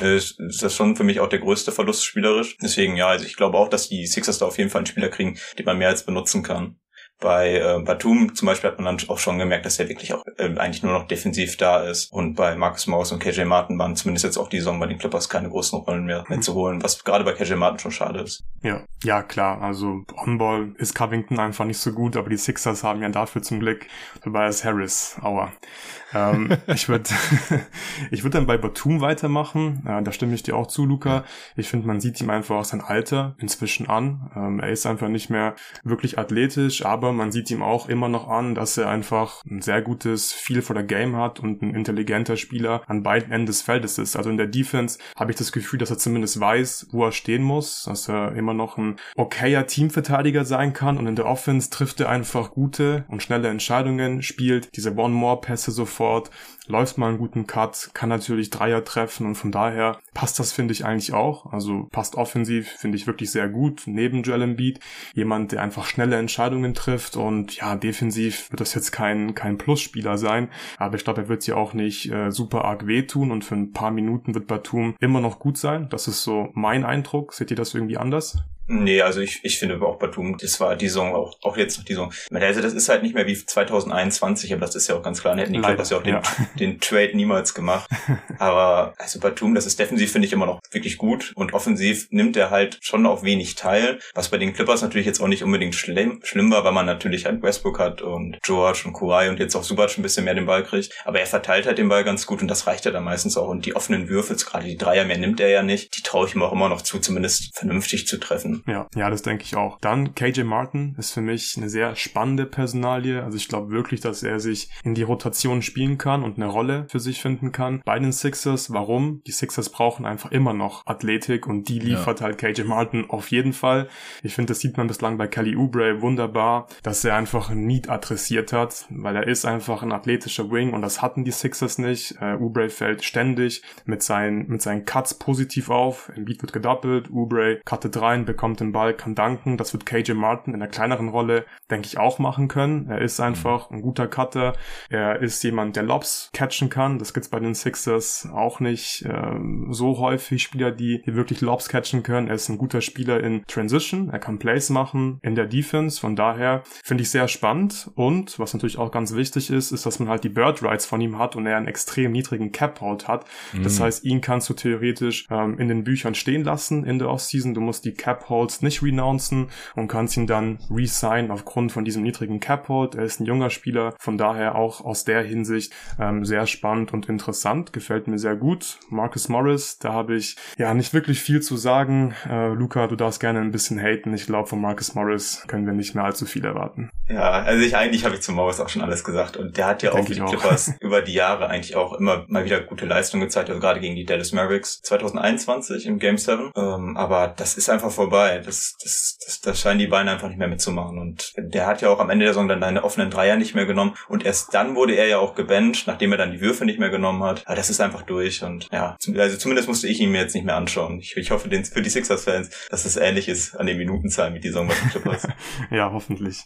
[0.00, 2.56] ist das schon für mich auch der größte Verlust spielerisch.
[2.62, 5.08] Deswegen, ja, also ich glaube auch, dass die Sixers da auf jeden Fall einen Spieler
[5.08, 6.76] kriegen, den man mehr als benutzen kann.
[7.20, 10.24] Bei äh, Batum zum Beispiel hat man dann auch schon gemerkt, dass er wirklich auch
[10.38, 12.12] äh, eigentlich nur noch defensiv da ist.
[12.12, 14.98] Und bei Marcus Morris und KJ Martin waren zumindest jetzt auch die Saison bei den
[14.98, 16.42] Clippers keine großen Rollen mehr, mehr mhm.
[16.42, 18.42] zu holen, was gerade bei KJ Martin schon schade ist.
[18.62, 19.60] Ja, ja klar.
[19.60, 23.60] Also On-Ball ist Covington einfach nicht so gut, aber die Sixers haben ja dafür zum
[23.60, 23.86] Glück
[24.22, 25.16] Tobias Harris.
[25.22, 25.52] Aua
[26.14, 27.10] ähm, ich würde
[28.10, 29.82] ich würde dann bei Batum weitermachen.
[29.86, 31.24] Äh, da stimme ich dir auch zu, Luca.
[31.56, 34.30] Ich finde, man sieht ihm einfach auch sein Alter inzwischen an.
[34.34, 35.54] Ähm, er ist einfach nicht mehr
[35.84, 39.82] wirklich athletisch, aber man sieht ihm auch immer noch an, dass er einfach ein sehr
[39.82, 43.98] gutes Feel for the Game hat und ein intelligenter Spieler an beiden Enden des Feldes
[43.98, 44.16] ist.
[44.16, 47.42] Also in der Defense habe ich das Gefühl, dass er zumindest weiß, wo er stehen
[47.42, 52.00] muss, dass er immer noch ein okayer Teamverteidiger sein kann und in der Offense trifft
[52.00, 56.30] er einfach gute und schnelle Entscheidungen, spielt diese One-More-Pässe sofort fort,
[56.70, 60.72] läuft mal einen guten Cut, kann natürlich Dreier treffen und von daher passt das, finde
[60.72, 61.52] ich, eigentlich auch.
[61.52, 64.80] Also passt offensiv, finde ich wirklich sehr gut, neben Joel Embiid.
[65.14, 67.16] Jemand, der einfach schnelle Entscheidungen trifft.
[67.16, 70.48] Und ja, defensiv wird das jetzt kein, kein Plusspieler sein.
[70.78, 73.72] Aber ich glaube, er wird sie auch nicht äh, super arg wehtun und für ein
[73.72, 75.88] paar Minuten wird Batum immer noch gut sein.
[75.90, 77.34] Das ist so mein Eindruck.
[77.34, 78.38] Seht ihr das irgendwie anders?
[78.72, 81.84] Nee, also ich, ich finde auch Batum, das war die Saison, auch, auch jetzt noch
[81.84, 82.12] die Saison.
[82.30, 85.32] Also das ist halt nicht mehr wie 2021, aber das ist ja auch ganz klar.
[85.32, 86.22] Dann hätten die Clippers ja auch den, ja.
[86.60, 87.90] den Trade niemals gemacht.
[88.38, 91.32] aber also Batum, das ist defensiv, finde ich, immer noch wirklich gut.
[91.34, 93.98] Und offensiv nimmt er halt schon auch wenig teil.
[94.14, 97.26] Was bei den Clippers natürlich jetzt auch nicht unbedingt schlimm, schlimm war, weil man natürlich
[97.26, 100.46] halt Westbrook hat und George und Kawhi und jetzt auch Subac ein bisschen mehr den
[100.46, 100.94] Ball kriegt.
[101.04, 103.48] Aber er verteilt halt den Ball ganz gut und das reicht ja dann meistens auch.
[103.48, 105.96] Und die offenen Würfe, gerade die Dreier mehr nimmt er ja nicht.
[105.96, 108.59] Die traue ich ihm auch immer noch zu, zumindest vernünftig zu treffen.
[108.66, 109.78] Ja, ja, das denke ich auch.
[109.80, 113.22] Dann KJ Martin ist für mich eine sehr spannende Personalie.
[113.22, 116.86] Also ich glaube wirklich, dass er sich in die Rotation spielen kann und eine Rolle
[116.88, 117.82] für sich finden kann.
[117.84, 119.22] Bei den Sixers, warum?
[119.26, 122.26] Die Sixers brauchen einfach immer noch Athletik und die liefert ja.
[122.26, 123.88] halt KJ Martin auf jeden Fall.
[124.22, 128.52] Ich finde, das sieht man bislang bei Kelly Oubre wunderbar, dass er einfach Need adressiert
[128.52, 132.16] hat, weil er ist einfach ein athletischer Wing und das hatten die Sixers nicht.
[132.20, 136.10] Uh, Oubre fällt ständig mit seinen, mit seinen Cuts positiv auf.
[136.16, 139.56] Embiid wird gedoppelt, Oubre cuttet rein, bekommt bekommt den Ball, kann danken.
[139.56, 142.88] Das wird KJ Martin in der kleineren Rolle, denke ich, auch machen können.
[142.88, 144.54] Er ist einfach ein guter Cutter.
[144.88, 146.98] Er ist jemand, der Lobs catchen kann.
[146.98, 150.42] Das gibt's bei den Sixers auch nicht ähm, so häufig.
[150.42, 152.28] Spieler, die, die wirklich Lobs catchen können.
[152.28, 154.08] Er ist ein guter Spieler in Transition.
[154.10, 156.00] Er kann Plays machen in der Defense.
[156.00, 157.90] Von daher finde ich sehr spannend.
[157.94, 161.00] Und was natürlich auch ganz wichtig ist, ist, dass man halt die Bird Rights von
[161.00, 163.26] ihm hat und er einen extrem niedrigen Cap Hold hat.
[163.52, 163.62] Mhm.
[163.62, 167.54] Das heißt, ihn kannst du theoretisch ähm, in den Büchern stehen lassen in der Offseason.
[167.54, 171.84] Du musst die Cap Hold Holds nicht renouncen und kannst ihn dann resign aufgrund von
[171.84, 172.94] diesem niedrigen Cap Hold.
[172.94, 177.08] Er ist ein junger Spieler, von daher auch aus der Hinsicht ähm, sehr spannend und
[177.08, 177.72] interessant.
[177.72, 178.78] Gefällt mir sehr gut.
[178.88, 182.14] Marcus Morris, da habe ich ja nicht wirklich viel zu sagen.
[182.28, 184.14] Äh, Luca, du darfst gerne ein bisschen haten.
[184.14, 186.90] Ich glaube, von Marcus Morris können wir nicht mehr allzu viel erwarten.
[187.08, 189.82] Ja, also ich eigentlich habe ich zu Morris auch schon alles gesagt und der hat
[189.82, 193.24] ja auch für die Clippers über die Jahre eigentlich auch immer mal wieder gute Leistungen
[193.24, 196.52] gezeigt, also gerade gegen die Dallas Mavericks 2021 im Game 7.
[196.56, 198.38] Ähm, aber das ist einfach vorbei vorbei.
[198.44, 200.98] Das, das, das, das scheinen die Beine einfach nicht mehr mitzumachen.
[200.98, 203.66] Und der hat ja auch am Ende der Saison dann seine offenen Dreier nicht mehr
[203.66, 203.94] genommen.
[204.08, 206.90] Und erst dann wurde er ja auch gebencht, nachdem er dann die Würfe nicht mehr
[206.90, 207.42] genommen hat.
[207.46, 208.42] Aber das ist einfach durch.
[208.42, 210.98] Und ja, also zumindest musste ich ihn mir jetzt nicht mehr anschauen.
[210.98, 214.40] Ich, ich hoffe den, für die Sixers-Fans, dass es ähnlich ist an den Minutenzahlen wie
[214.40, 215.26] die Saison bei den Clippers.
[215.70, 216.44] ja, hoffentlich.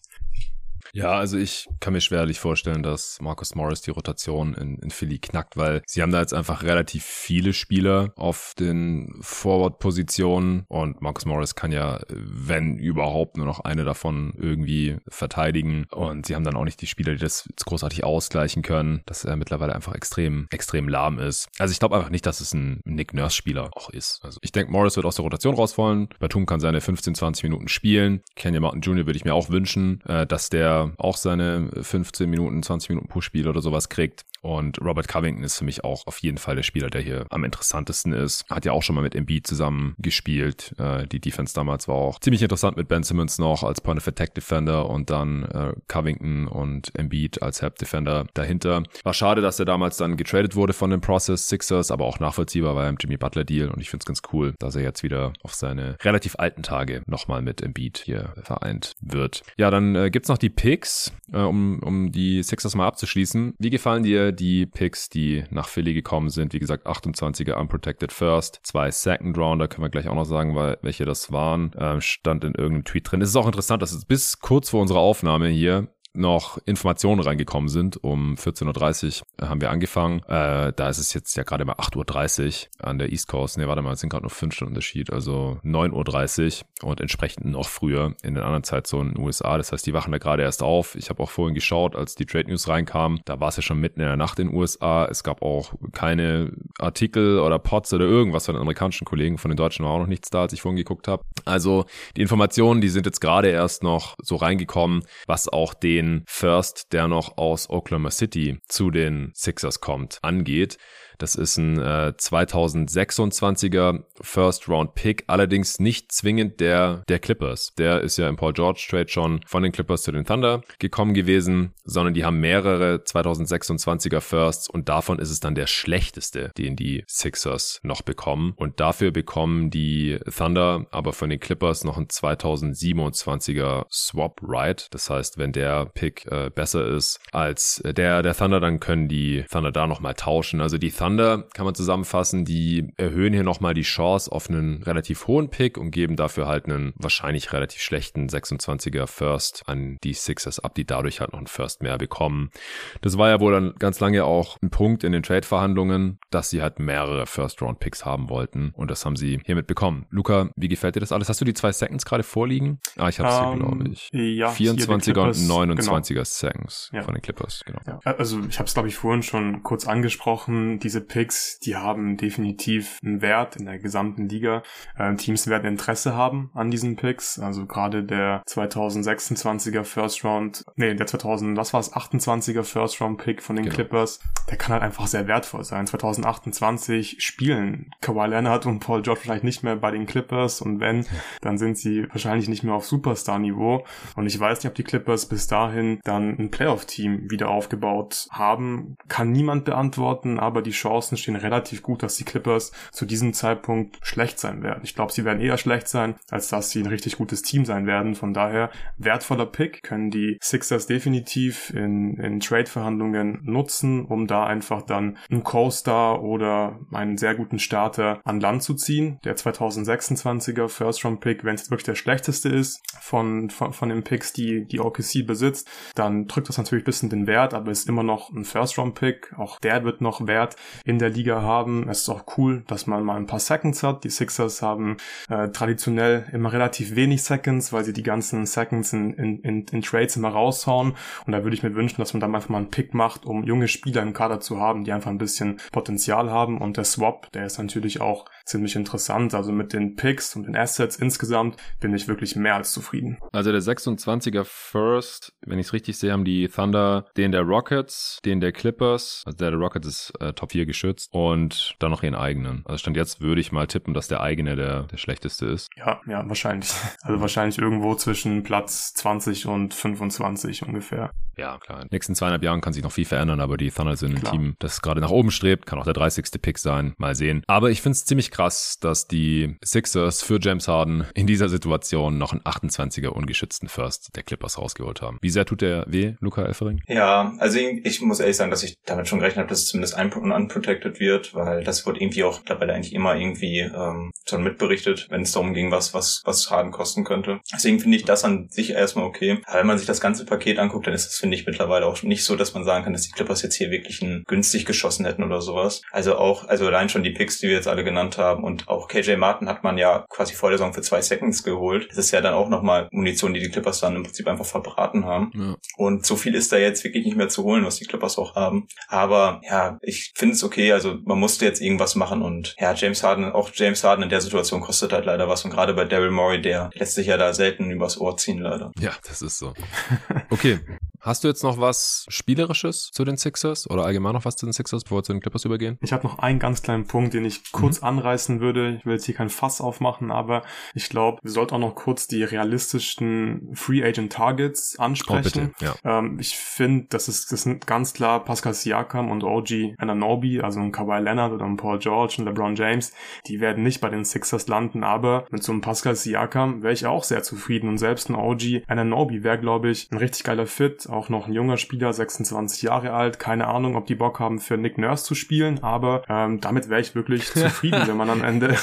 [0.94, 5.18] Ja, also ich kann mir schwerlich vorstellen, dass Marcus Morris die Rotation in, in Philly
[5.18, 11.26] knackt, weil sie haben da jetzt einfach relativ viele Spieler auf den Forward-Positionen und Marcus
[11.26, 16.54] Morris kann ja, wenn überhaupt, nur noch eine davon irgendwie verteidigen und sie haben dann
[16.54, 20.88] auch nicht die Spieler, die das großartig ausgleichen können, dass er mittlerweile einfach extrem, extrem
[20.88, 21.48] lahm ist.
[21.58, 24.20] Also ich glaube einfach nicht, dass es ein Nick Nurse-Spieler auch ist.
[24.22, 26.08] Also ich denke, Morris wird aus der Rotation raus wollen.
[26.20, 28.22] Batum kann seine 15, 20 Minuten spielen.
[28.36, 29.06] Kenny Martin Jr.
[29.06, 33.20] würde ich mir auch wünschen, äh, dass der auch seine 15 Minuten, 20 Minuten pro
[33.20, 34.24] Spiel oder sowas kriegt.
[34.44, 37.44] Und Robert Covington ist für mich auch auf jeden Fall der Spieler, der hier am
[37.44, 38.44] interessantesten ist.
[38.50, 40.74] Hat ja auch schon mal mit Embiid zusammen gespielt.
[40.78, 44.06] Äh, die Defense damals war auch ziemlich interessant mit Ben Simmons noch als Point of
[44.06, 48.82] Attack Defender und dann äh, Covington und Embiid als Help Defender dahinter.
[49.02, 52.74] War schade, dass er damals dann getradet wurde von den Process Sixers, aber auch nachvollziehbar
[52.74, 55.32] bei dem Jimmy Butler Deal und ich finde es ganz cool, dass er jetzt wieder
[55.42, 59.42] auf seine relativ alten Tage nochmal mit Embiid hier vereint wird.
[59.56, 63.54] Ja, dann äh, gibt's noch die Picks, äh, um, um die Sixers mal abzuschließen.
[63.58, 66.52] Wie gefallen dir die Picks, die nach Philly gekommen sind.
[66.52, 70.78] Wie gesagt, 28er Unprotected First, zwei Second Rounder, können wir gleich auch noch sagen, weil,
[70.82, 71.72] welche das waren.
[71.78, 73.22] Ähm, stand in irgendeinem Tweet drin.
[73.22, 77.68] Es ist auch interessant, dass es bis kurz vor unserer Aufnahme hier noch Informationen reingekommen
[77.68, 78.02] sind.
[78.02, 80.20] Um 14.30 Uhr haben wir angefangen.
[80.28, 83.58] Äh, da ist es jetzt ja gerade mal 8.30 Uhr an der East Coast.
[83.58, 87.46] Ne, warte mal, es sind gerade noch 5 Stunden Unterschied, also 9.30 Uhr und entsprechend
[87.46, 89.56] noch früher in den anderen Zeitzonen in den USA.
[89.56, 90.94] Das heißt, die wachen da gerade erst auf.
[90.96, 93.20] Ich habe auch vorhin geschaut, als die Trade News reinkamen.
[93.24, 95.06] Da war es ja schon mitten in der Nacht in den USA.
[95.06, 99.38] Es gab auch keine Artikel oder Pods oder irgendwas von den amerikanischen Kollegen.
[99.38, 101.24] Von den Deutschen war auch noch nichts da, als ich vorhin geguckt habe.
[101.44, 106.24] Also die Informationen, die sind jetzt gerade erst noch so reingekommen, was auch den den
[106.26, 110.76] First, der noch aus Oklahoma City zu den Sixers kommt, angeht.
[111.18, 117.72] Das ist ein äh, 2026er First Round Pick, allerdings nicht zwingend der der Clippers.
[117.78, 121.14] Der ist ja im Paul George Trade schon von den Clippers zu den Thunder gekommen
[121.14, 126.76] gewesen, sondern die haben mehrere 2026er Firsts und davon ist es dann der schlechteste, den
[126.76, 132.06] die Sixers noch bekommen und dafür bekommen die Thunder aber von den Clippers noch ein
[132.06, 134.88] 2027er Swap Right.
[134.90, 139.44] Das heißt, wenn der Pick äh, besser ist als der der Thunder, dann können die
[139.50, 140.60] Thunder da noch mal tauschen.
[140.60, 144.82] Also die Thunder Thunder kann man zusammenfassen, die erhöhen hier nochmal die Chance auf einen
[144.82, 150.14] relativ hohen Pick und geben dafür halt einen wahrscheinlich relativ schlechten 26er First an die
[150.14, 152.50] Sixers ab, die dadurch halt noch einen First mehr bekommen.
[153.02, 156.62] Das war ja wohl dann ganz lange auch ein Punkt in den Trade-Verhandlungen, dass sie
[156.62, 160.06] halt mehrere First-Round-Picks haben wollten und das haben sie hiermit bekommen.
[160.08, 161.28] Luca, wie gefällt dir das alles?
[161.28, 162.78] Hast du die zwei Seconds gerade vorliegen?
[162.96, 164.08] Ah, ich habe es um, hier, glaube ich.
[164.12, 166.24] Ja, 24er und 29er genau.
[166.24, 167.02] Seconds ja.
[167.02, 167.80] von den Clippers, genau.
[167.86, 168.00] Ja.
[168.16, 170.78] Also ich habe es, glaube ich, vorhin schon kurz angesprochen.
[170.94, 174.62] Diese Picks, die haben definitiv einen Wert in der gesamten Liga.
[174.96, 177.40] Äh, Teams werden Interesse haben an diesen Picks.
[177.40, 183.18] Also gerade der 2026er First Round, nee, der 2000, was war es, 28er First Round
[183.18, 183.74] Pick von den genau.
[183.74, 185.84] Clippers, der kann halt einfach sehr wertvoll sein.
[185.84, 191.06] 2028 spielen Kawhi Leonard und Paul George vielleicht nicht mehr bei den Clippers und wenn,
[191.40, 193.84] dann sind sie wahrscheinlich nicht mehr auf Superstar-Niveau.
[194.14, 198.96] Und ich weiß nicht, ob die Clippers bis dahin dann ein Playoff-Team wieder aufgebaut haben.
[199.08, 203.98] Kann niemand beantworten, aber die Chancen stehen relativ gut, dass die Clippers zu diesem Zeitpunkt
[204.02, 204.80] schlecht sein werden.
[204.84, 207.86] Ich glaube, sie werden eher schlecht sein, als dass sie ein richtig gutes Team sein
[207.86, 208.14] werden.
[208.14, 214.82] Von daher wertvoller Pick können die Sixers definitiv in, in Trade-Verhandlungen nutzen, um da einfach
[214.82, 219.18] dann einen Co-Star oder einen sehr guten Starter an Land zu ziehen.
[219.24, 224.66] Der 2026er First-Round-Pick, wenn es wirklich der schlechteste ist von, von, von den Picks, die
[224.66, 228.30] die OKC besitzt, dann drückt das natürlich ein bisschen den Wert, aber ist immer noch
[228.30, 229.34] ein First-Round-Pick.
[229.38, 231.88] Auch der wird noch Wert in der Liga haben.
[231.88, 234.04] Es ist auch cool, dass man mal ein paar Seconds hat.
[234.04, 234.96] Die Sixers haben
[235.28, 239.82] äh, traditionell immer relativ wenig Seconds, weil sie die ganzen Seconds in, in, in, in
[239.82, 240.94] Trades immer raushauen.
[241.26, 243.44] Und da würde ich mir wünschen, dass man dann einfach mal einen Pick macht, um
[243.44, 246.60] junge Spieler im Kader zu haben, die einfach ein bisschen Potenzial haben.
[246.60, 249.34] Und der Swap, der ist natürlich auch ziemlich interessant.
[249.34, 253.18] Also mit den Picks und den Assets insgesamt bin ich wirklich mehr als zufrieden.
[253.32, 258.18] Also der 26er First, wenn ich es richtig sehe, haben die Thunder den der Rockets,
[258.24, 262.02] den der Clippers, also der der Rockets ist äh, Top 4 geschützt und dann noch
[262.02, 262.62] ihren eigenen.
[262.66, 265.68] Also stand jetzt würde ich mal tippen, dass der eigene der, der schlechteste ist.
[265.76, 266.70] Ja, ja, wahrscheinlich.
[267.02, 271.10] Also wahrscheinlich irgendwo zwischen Platz 20 und 25 ungefähr.
[271.36, 271.82] Ja, klar.
[271.82, 274.32] In den nächsten zweieinhalb Jahren kann sich noch viel verändern, aber die Thunder sind klar.
[274.32, 275.66] ein Team, das gerade nach oben strebt.
[275.66, 276.40] Kann auch der 30.
[276.40, 276.94] Pick sein.
[276.98, 277.42] Mal sehen.
[277.46, 282.18] Aber ich finde es ziemlich krass, dass die Sixers für James Harden in dieser Situation
[282.18, 285.18] noch einen 28er ungeschützten First der Clippers rausgeholt haben.
[285.20, 286.82] Wie sehr tut der weh, Luca Elfering?
[286.86, 289.94] Ja, also ich muss ehrlich sagen, dass ich damit schon gerechnet habe, dass es zumindest
[289.94, 290.10] ein
[290.54, 295.22] unprotected wird, weil das wird irgendwie auch dabei eigentlich immer irgendwie ähm, schon mitberichtet, wenn
[295.22, 297.40] es darum ging, was, was, was Harden kosten könnte.
[297.52, 299.40] Deswegen finde ich das an sich erstmal okay.
[299.46, 302.02] Aber wenn man sich das ganze Paket anguckt, dann ist es, finde ich, mittlerweile auch
[302.02, 305.04] nicht so, dass man sagen kann, dass die Clippers jetzt hier wirklich einen günstig geschossen
[305.04, 305.82] hätten oder sowas.
[305.90, 308.88] Also auch, also allein schon die Picks, die wir jetzt alle genannt haben und auch
[308.88, 311.88] KJ Martin hat man ja quasi vor der Saison für zwei Seconds geholt.
[311.90, 315.04] Das ist ja dann auch nochmal Munition, die die Clippers dann im Prinzip einfach verbraten
[315.04, 315.30] haben.
[315.34, 315.56] Ja.
[315.76, 318.34] Und so viel ist da jetzt wirklich nicht mehr zu holen, was die Clippers auch
[318.34, 318.66] haben.
[318.88, 320.72] Aber ja, ich finde es okay.
[320.72, 324.20] Also man musste jetzt irgendwas machen und ja, James Harden, auch James Harden in der
[324.20, 325.44] Situation kostet halt leider was.
[325.44, 328.72] Und gerade bei Daryl Morey, der lässt sich ja da selten übers Ohr ziehen, leider.
[328.78, 329.52] Ja, das ist so.
[330.30, 330.60] Okay,
[331.04, 334.54] Hast du jetzt noch was Spielerisches zu den Sixers oder allgemein noch was zu den
[334.54, 335.76] Sixers, bevor wir zu den Clippers übergehen?
[335.82, 337.88] Ich habe noch einen ganz kleinen Punkt, den ich kurz mhm.
[337.88, 338.76] anreißen würde.
[338.78, 342.06] Ich will jetzt hier kein Fass aufmachen, aber ich glaube, wir sollten auch noch kurz
[342.06, 345.52] die realistischen Free Agent Targets ansprechen.
[345.52, 345.64] Oh, bitte.
[345.84, 345.98] Ja.
[345.98, 350.60] Ähm, ich finde, das ist, das sind ganz klar Pascal Siakam und OG Ananobi, also
[350.60, 352.92] ein Kawhi Leonard oder ein Paul George und LeBron James.
[353.26, 356.86] Die werden nicht bei den Sixers landen, aber mit so einem Pascal Siakam wäre ich
[356.86, 360.88] auch sehr zufrieden und selbst ein OG Ananobi wäre, glaube ich, ein richtig geiler Fit
[360.88, 363.18] auch noch ein junger Spieler, 26 Jahre alt.
[363.18, 366.80] Keine Ahnung, ob die Bock haben, für Nick Nurse zu spielen, aber ähm, damit wäre
[366.80, 368.56] ich wirklich zufrieden, wenn man am Ende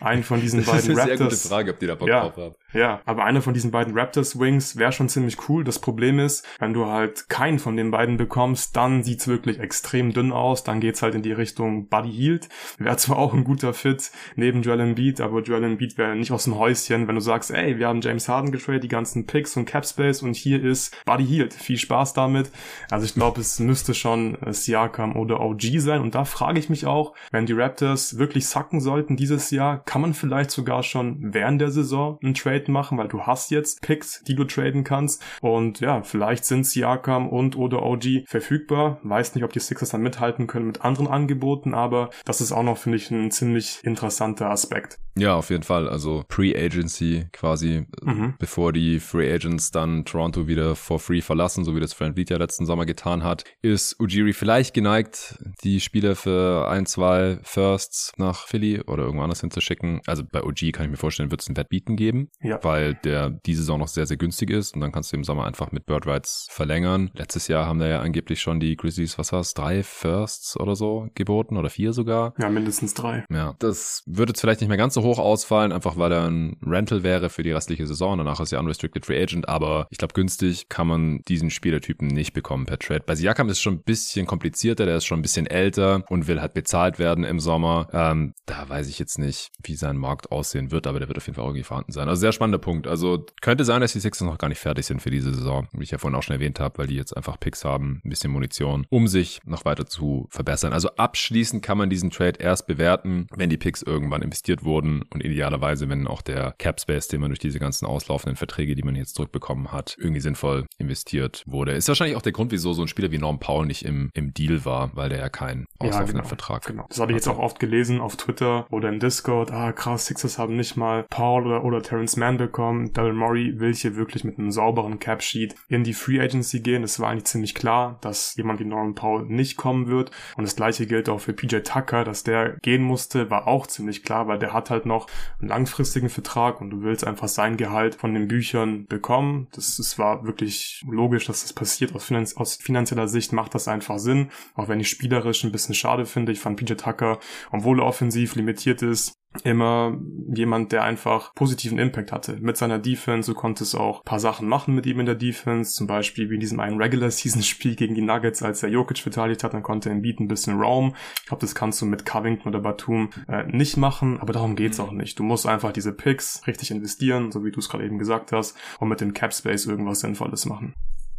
[0.00, 0.86] einen von diesen beiden Raptors...
[0.86, 2.54] Das ist eine Raptors, sehr gute Frage, ob die da Bock ja, drauf haben.
[2.72, 5.64] Ja, aber einer von diesen beiden Raptors Wings wäre schon ziemlich cool.
[5.64, 10.12] Das Problem ist, wenn du halt keinen von den beiden bekommst, dann sieht's wirklich extrem
[10.12, 10.64] dünn aus.
[10.64, 12.48] Dann geht's halt in die Richtung Buddy Hield.
[12.78, 16.44] Wäre zwar auch ein guter Fit neben Joel Embiid, aber Joel Embiid wäre nicht aus
[16.44, 19.66] dem Häuschen, wenn du sagst, ey, wir haben James Harden getradet, die ganzen Picks und
[19.66, 21.52] Cap Space und hier ist Buddy Hield.
[21.52, 22.50] Viel Spaß damit.
[22.90, 26.00] Also ich glaube, es müsste schon Siakam oder OG sein.
[26.00, 30.00] Und da frage ich mich auch, wenn die Raptors wirklich sacken sollten dieses Jahr, kann
[30.00, 34.22] man vielleicht sogar schon während der Saison einen Trade machen, weil du hast jetzt Picks,
[34.24, 35.22] die du traden kannst.
[35.40, 38.98] Und ja, vielleicht sind Siakam und oder OG verfügbar.
[39.02, 42.62] Weiß nicht, ob die Sixers dann mithalten können mit anderen Angeboten, aber das ist auch
[42.62, 44.98] noch, finde ich, ein ziemlich interessanter Aspekt.
[45.16, 45.88] Ja, auf jeden Fall.
[45.88, 48.34] Also Pre-Agency quasi, mhm.
[48.38, 52.30] bevor die Free Agents dann Toronto wieder for free verlassen, so wie das Frank Vliet
[52.30, 58.12] ja letzten Sommer getan hat, ist Ujiri vielleicht geneigt, die Spieler für ein, zwei Firsts
[58.16, 60.00] nach Philly oder irgendwo anders hinzuschicken.
[60.06, 62.30] Also bei OG kann ich mir vorstellen, wird es ein Wettbieten geben.
[62.40, 62.58] Ja, ja.
[62.62, 65.44] weil der diese Saison noch sehr, sehr günstig ist und dann kannst du im Sommer
[65.44, 67.10] einfach mit Bird Rights verlängern.
[67.14, 71.08] Letztes Jahr haben da ja angeblich schon die Grizzlies, was war's, drei Firsts oder so
[71.14, 72.34] geboten oder vier sogar.
[72.38, 73.24] Ja, mindestens drei.
[73.30, 76.56] Ja, das würde jetzt vielleicht nicht mehr ganz so hoch ausfallen, einfach weil er ein
[76.64, 78.18] Rental wäre für die restliche Saison.
[78.18, 82.32] Danach ist er Unrestricted Free Agent, aber ich glaube, günstig kann man diesen Spielertypen nicht
[82.32, 83.04] bekommen per Trade.
[83.06, 86.26] Bei Siakam ist es schon ein bisschen komplizierter, der ist schon ein bisschen älter und
[86.26, 87.88] will halt bezahlt werden im Sommer.
[87.92, 91.26] Ähm, da weiß ich jetzt nicht, wie sein Markt aussehen wird, aber der wird auf
[91.26, 92.08] jeden Fall irgendwie vorhanden sein.
[92.08, 92.88] Also sehr spannender Punkt.
[92.88, 95.84] Also könnte sein, dass die Sixers noch gar nicht fertig sind für diese Saison, wie
[95.84, 98.32] ich ja vorhin auch schon erwähnt habe, weil die jetzt einfach Picks haben, ein bisschen
[98.32, 100.72] Munition, um sich noch weiter zu verbessern.
[100.72, 105.24] Also abschließend kann man diesen Trade erst bewerten, wenn die Picks irgendwann investiert wurden und
[105.24, 108.96] idealerweise, wenn auch der Cap Space, den man durch diese ganzen auslaufenden Verträge, die man
[108.96, 111.72] jetzt zurückbekommen hat, irgendwie sinnvoll investiert wurde.
[111.72, 114.34] Ist wahrscheinlich auch der Grund, wieso so ein Spieler wie Norm Paul nicht im, im
[114.34, 116.86] Deal war, weil der ja keinen auslaufenden ja, genau, Vertrag genau.
[116.88, 119.52] Das habe ich jetzt auch oft gelesen auf Twitter oder im Discord.
[119.52, 122.92] Ah, krass, Sixers haben nicht mal Paul oder, oder Terrence Mann bekommen.
[122.92, 126.82] Daryl Morey will hier wirklich mit einem sauberen Cap-Sheet in die Free Agency gehen.
[126.82, 130.10] Es war eigentlich ziemlich klar, dass jemand wie Norman Paul nicht kommen wird.
[130.36, 134.02] Und das gleiche gilt auch für PJ Tucker, dass der gehen musste, war auch ziemlich
[134.02, 135.06] klar, weil der hat halt noch
[135.40, 139.48] einen langfristigen Vertrag und du willst einfach sein Gehalt von den Büchern bekommen.
[139.52, 141.94] Das, das war wirklich logisch, dass das passiert.
[141.94, 144.30] Aus, Finanz aus finanzieller Sicht macht das einfach Sinn.
[144.54, 146.32] Auch wenn ich spielerisch ein bisschen schade finde.
[146.32, 147.18] Ich fand PJ Tucker,
[147.50, 149.98] obwohl er offensiv limitiert ist, immer
[150.34, 153.32] jemand, der einfach positiven Impact hatte mit seiner Defense.
[153.32, 156.40] Du konntest auch paar Sachen machen mit ihm in der Defense, zum Beispiel wie in
[156.40, 160.20] diesem einen Regular-Season-Spiel gegen die Nuggets, als er Jokic verteidigt hat, dann konnte er Beat
[160.20, 160.94] ein bisschen Raum.
[161.20, 164.78] Ich glaube, das kannst du mit Covington oder Batum äh, nicht machen, aber darum geht's
[164.78, 164.84] mhm.
[164.84, 165.18] auch nicht.
[165.18, 168.56] Du musst einfach diese Picks richtig investieren, so wie du es gerade eben gesagt hast,
[168.80, 170.74] und mit dem Cap Space irgendwas Sinnvolles machen.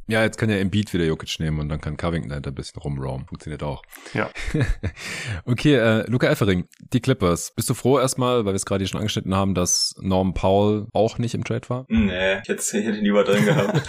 [0.08, 2.82] Ja, jetzt kann ja Embiid wieder Jokic nehmen und dann kann Covington dahinter ein bisschen
[2.82, 3.26] rumroamen.
[3.26, 3.84] Funktioniert auch.
[4.14, 4.30] Ja.
[5.46, 7.52] okay, äh, Luca Effering, die Clippers.
[7.56, 10.88] Bist du froh erstmal, weil wir es gerade hier schon angeschnitten haben, dass Norm Powell
[10.92, 11.86] auch nicht im Trade war?
[11.88, 13.82] Nee, ich hätte ihn lieber drin gehabt.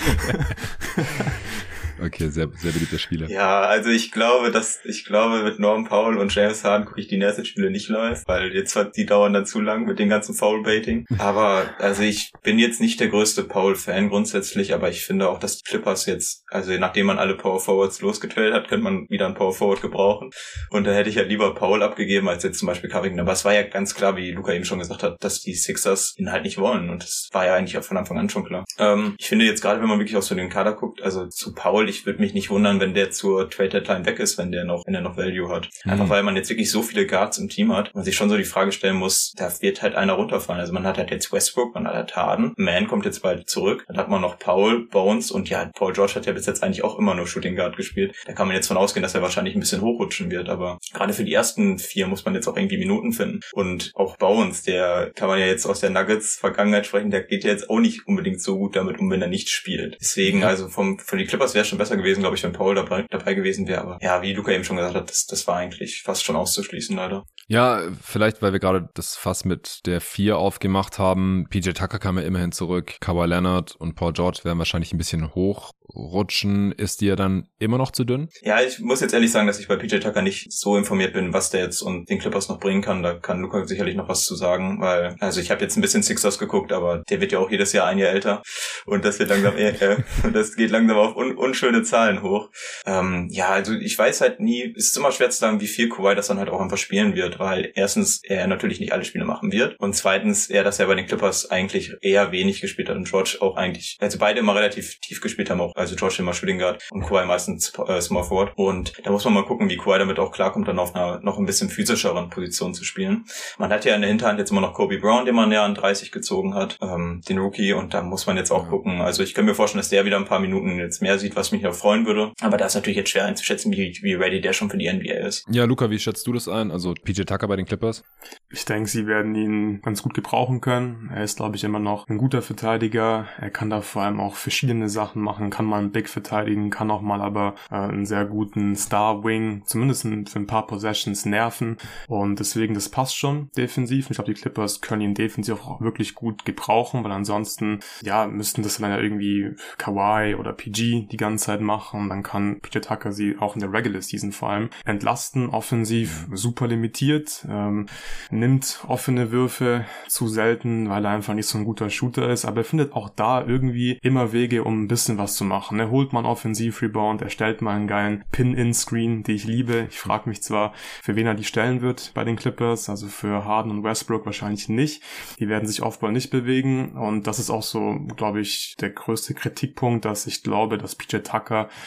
[2.05, 3.29] Okay, sehr, sehr beliebter Spieler.
[3.29, 7.09] Ja, also ich glaube, dass, ich glaube, mit Norm Powell und James Harden gucke ich
[7.09, 10.11] die nächsten Spiele nicht live, weil jetzt hat die dauern dann zu lang mit dem
[10.11, 11.07] ganzen Foul-Baiting.
[11.19, 15.59] Aber, also ich bin jetzt nicht der größte Powell-Fan grundsätzlich, aber ich finde auch, dass
[15.59, 19.35] die Clippers jetzt, also nachdem man alle Power Forwards losgetradet hat, könnte man wieder einen
[19.35, 20.31] Power Forward gebrauchen.
[20.71, 23.21] Und da hätte ich ja lieber Powell abgegeben, als jetzt zum Beispiel Covington.
[23.21, 26.14] Aber es war ja ganz klar, wie Luca eben schon gesagt hat, dass die Sixers
[26.19, 26.90] ihn halt nicht wollen.
[26.90, 28.64] Und das war ja eigentlich auch von Anfang an schon klar.
[28.79, 31.55] Ähm, ich finde jetzt gerade, wenn man wirklich auch so den Kader guckt, also zu
[31.55, 34.65] Powell, ich würde mich nicht wundern, wenn der zur Trade Deadline weg ist, wenn der
[34.65, 35.69] noch, wenn er noch Value hat.
[35.85, 35.93] Mhm.
[35.93, 38.37] Einfach weil man jetzt wirklich so viele Guards im Team hat, man sich schon so
[38.37, 40.61] die Frage stellen muss, da wird halt einer runterfallen.
[40.61, 43.85] Also man hat halt jetzt Westbrook, man hat halt Harden, Man kommt jetzt bald zurück,
[43.89, 46.85] dann hat man noch Paul, Bones und ja, Paul George hat ja bis jetzt eigentlich
[46.85, 48.15] auch immer nur Shooting Guard gespielt.
[48.27, 51.13] Da kann man jetzt von ausgehen, dass er wahrscheinlich ein bisschen hochrutschen wird, aber gerade
[51.13, 53.41] für die ersten vier muss man jetzt auch irgendwie Minuten finden.
[53.53, 57.45] Und auch Bones, der kann man ja jetzt aus der Nuggets Vergangenheit sprechen, der geht
[57.45, 59.97] ja jetzt auch nicht unbedingt so gut damit um, wenn er nicht spielt.
[60.01, 62.75] Deswegen, also vom, von die Clippers wäre es schon besser gewesen, glaube ich, wenn Paul
[62.75, 63.81] dabei, dabei gewesen wäre.
[63.81, 66.97] Aber ja, wie Luca eben schon gesagt hat, das, das war eigentlich fast schon auszuschließen,
[66.97, 67.25] leider.
[67.47, 71.47] Ja, vielleicht, weil wir gerade das Fass mit der vier aufgemacht haben.
[71.51, 72.97] PJ Tucker kam ja immerhin zurück.
[73.01, 76.73] Kawhi Leonard und Paul George werden wahrscheinlich ein bisschen hochrutschen.
[76.73, 78.29] Ist dir dann immer noch zu dünn?
[78.43, 81.35] Ja, ich muss jetzt ehrlich sagen, dass ich bei PJ Tucker nicht so informiert bin,
[81.35, 83.03] was der jetzt und den Clippers noch bringen kann.
[83.03, 86.03] Da kann Luca sicherlich noch was zu sagen, weil, also ich habe jetzt ein bisschen
[86.03, 88.43] Sixers geguckt, aber der wird ja auch jedes Jahr ein Jahr älter.
[88.87, 89.99] Und das wird langsam, äh,
[90.33, 92.50] das geht langsam auf un unschöne Zahlen hoch.
[92.87, 95.88] Ähm, ja, also ich weiß halt nie, es ist immer schwer zu sagen, wie viel
[95.88, 99.24] Kawhi das dann halt auch einfach spielen wird, weil erstens er natürlich nicht alle Spiele
[99.24, 102.96] machen wird und zweitens er das ja bei den Clippers eigentlich eher wenig gespielt hat
[102.96, 106.35] und George auch eigentlich, also beide immer relativ tief gespielt haben auch, also George immer
[106.35, 109.77] Shooting Guard und Kawhi meistens äh, Small Forward und da muss man mal gucken, wie
[109.77, 113.24] Kawhi damit auch klarkommt, dann auf einer noch ein bisschen physischeren Position zu spielen.
[113.59, 115.74] Man hat ja in der Hinterhand jetzt immer noch Kobe Brown, den man ja an
[115.74, 119.35] 30 gezogen hat, ähm, den Rookie und da muss man jetzt auch gucken, also ich
[119.35, 121.75] kann mir vorstellen, dass der wieder ein paar Minuten jetzt mehr sieht, was mich noch
[121.75, 124.79] freuen würde, aber da ist natürlich jetzt schwer einzuschätzen, wie, wie ready der schon für
[124.79, 125.45] die NBA ist.
[125.51, 126.71] Ja, Luca, wie schätzt du das ein?
[126.71, 128.03] Also PJ Tucker bei den Clippers?
[128.51, 131.11] Ich denke, sie werden ihn ganz gut gebrauchen können.
[131.14, 133.29] Er ist, glaube ich, immer noch ein guter Verteidiger.
[133.40, 136.90] Er kann da vor allem auch verschiedene Sachen machen, kann mal einen Big verteidigen, kann
[136.90, 141.79] auch mal aber äh, einen sehr guten Star-Wing, zumindest für ein paar Possessions nerven.
[142.09, 144.11] Und deswegen, das passt schon defensiv.
[144.11, 148.62] Ich glaube, die Clippers können ihn defensiv auch wirklich gut gebrauchen, weil ansonsten, ja, müssten
[148.62, 152.09] das dann ja irgendwie Kawhi oder PG die ganze Zeit machen.
[152.09, 155.51] Dann kann PJ Tucker sie auch in der Regular Season vor allem entlasten.
[155.51, 157.87] Offensiv super limitiert, ähm,
[158.31, 162.45] nimmt offene Würfe zu selten, weil er einfach nicht so ein guter Shooter ist.
[162.45, 165.79] Aber er findet auch da irgendwie immer Wege, um ein bisschen was zu machen machen.
[165.79, 169.87] Er holt mal einen Offensiv-Rebound, er stellt mal einen geilen Pin-In-Screen, die ich liebe.
[169.89, 173.45] Ich frage mich zwar, für wen er die stellen wird bei den Clippers, also für
[173.45, 175.03] Harden und Westbrook wahrscheinlich nicht.
[175.39, 179.35] Die werden sich Offball nicht bewegen und das ist auch so, glaube ich, der größte
[179.35, 181.34] Kritikpunkt, dass ich glaube, dass PJ Tucker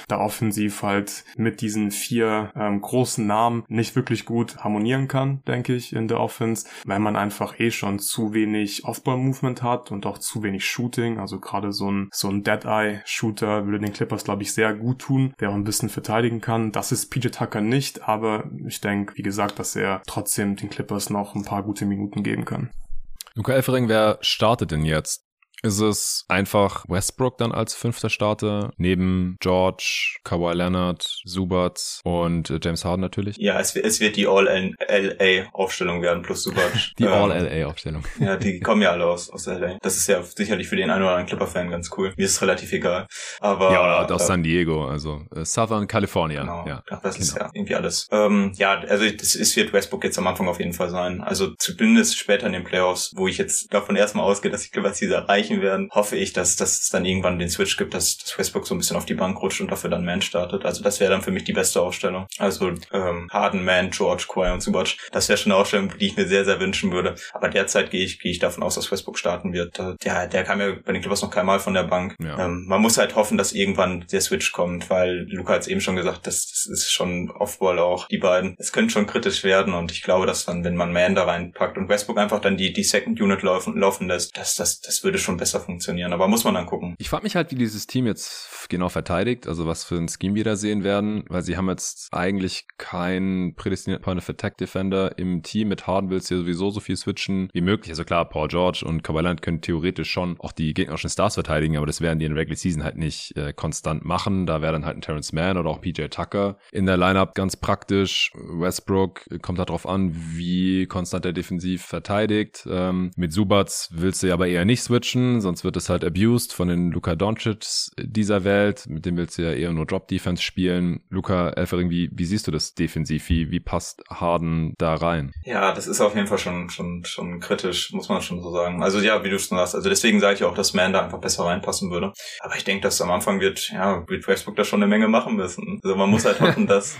[0.08, 5.74] da offensiv halt mit diesen vier ähm, großen Namen nicht wirklich gut harmonieren kann, denke
[5.74, 10.18] ich, in der Offense, weil man einfach eh schon zu wenig Offball-Movement hat und auch
[10.18, 11.20] zu wenig Shooting.
[11.20, 15.34] Also gerade so ein, so ein Dead-Eye-Shooter würde den Clippers, glaube ich, sehr gut tun,
[15.40, 16.72] der auch ein bisschen verteidigen kann.
[16.72, 21.10] Das ist PJ Tucker nicht, aber ich denke, wie gesagt, dass er trotzdem den Clippers
[21.10, 22.70] noch ein paar gute Minuten geben kann.
[23.36, 25.27] Luca Elfering, wer startet denn jetzt?
[25.64, 32.60] Ist es einfach Westbrook dann als fünfter Starter, neben George, Kawhi Leonard, Subats und äh,
[32.62, 33.38] James Harden natürlich?
[33.38, 36.94] Ja, es, es wird die All-LA-Aufstellung werden, plus Subats.
[37.00, 38.04] die ähm, All-LA-Aufstellung.
[38.20, 39.78] Ja, die kommen ja alle aus, aus LA.
[39.82, 42.14] Das ist ja sicherlich für den einen oder anderen Clipper-Fan ganz cool.
[42.18, 43.08] Mir ist es relativ egal.
[43.40, 46.42] Aber, ja, oder aus äh, San Diego, also äh, Southern California.
[46.42, 47.24] Genau, ja, Ach, das genau.
[47.24, 48.08] ist ja irgendwie alles.
[48.12, 51.22] Ähm, ja, also das ist, wird Westbrook jetzt am Anfang auf jeden Fall sein.
[51.22, 55.00] Also zumindest später in den Playoffs, wo ich jetzt davon erstmal ausgehe, dass die Clippers
[55.00, 58.18] diese erreichen erreichen werden, hoffe ich, dass, dass es dann irgendwann den Switch gibt, dass,
[58.18, 60.66] dass Westbrook so ein bisschen auf die Bank rutscht und dafür dann Man startet.
[60.66, 62.28] Also das wäre dann für mich die beste Aufstellung.
[62.38, 64.98] Also ähm, Harden, Man, George, Kawhi und Zubac.
[65.12, 67.16] Das wäre schon eine Aufstellung, die ich mir sehr, sehr wünschen würde.
[67.34, 69.80] Aber derzeit gehe ich, gehe ich davon aus, dass Westbrook starten wird.
[70.04, 72.16] Der, der kam ja bei den Clippers noch keinmal von der Bank.
[72.22, 72.46] Ja.
[72.46, 75.82] Ähm, man muss halt hoffen, dass irgendwann der Switch kommt, weil Luca hat es eben
[75.82, 78.56] schon gesagt, das, das ist schon Offball auch, die beiden.
[78.58, 81.78] Es könnte schon kritisch werden und ich glaube, dass dann, wenn man Man da reinpackt
[81.78, 85.18] und Westbrook einfach dann die, die Second Unit laufen, laufen lässt, das, das, das würde
[85.18, 86.14] schon besser funktionieren.
[86.14, 86.96] Aber muss man dann gucken.
[86.98, 90.36] Ich frage mich halt, wie dieses Team jetzt genau verteidigt, also was für ein Scheme
[90.36, 95.18] wir da sehen werden, weil sie haben jetzt eigentlich keinen prädestinierten Point of Attack Defender
[95.18, 95.70] im Team.
[95.70, 97.92] Mit Harden willst du sowieso so viel switchen wie möglich.
[97.92, 101.86] Also klar, Paul George und Kawhi können theoretisch schon auch die gegnerischen Stars verteidigen, aber
[101.86, 104.46] das werden die in der Regular Season halt nicht äh, konstant machen.
[104.46, 107.56] Da wäre dann halt ein Terrence Mann oder auch PJ Tucker in der Lineup ganz
[107.58, 108.32] praktisch.
[108.36, 112.68] Westbrook kommt darauf an, wie konstant er defensiv verteidigt.
[112.70, 116.54] Ähm, mit Subats willst du ja aber eher nicht switchen, sonst wird es halt abused
[116.54, 118.86] von den Luka Doncic dieser Welt.
[118.88, 121.02] Mit dem willst du ja eher nur Drop-Defense spielen.
[121.10, 123.30] Luca Elfering, wie, wie siehst du das defensiv?
[123.30, 125.32] Wie, wie passt Harden da rein?
[125.44, 128.82] Ja, das ist auf jeden Fall schon, schon, schon kritisch, muss man schon so sagen.
[128.84, 131.20] Also ja, wie du schon sagst, also deswegen sage ich auch, dass Man da einfach
[131.20, 132.14] besser reinpassen würde.
[132.42, 135.36] Aber ich denke, dass am Anfang wird, ja, wird Facebook da schon eine Menge machen
[135.36, 135.80] müssen.
[135.84, 136.98] Also man muss halt hoffen, dass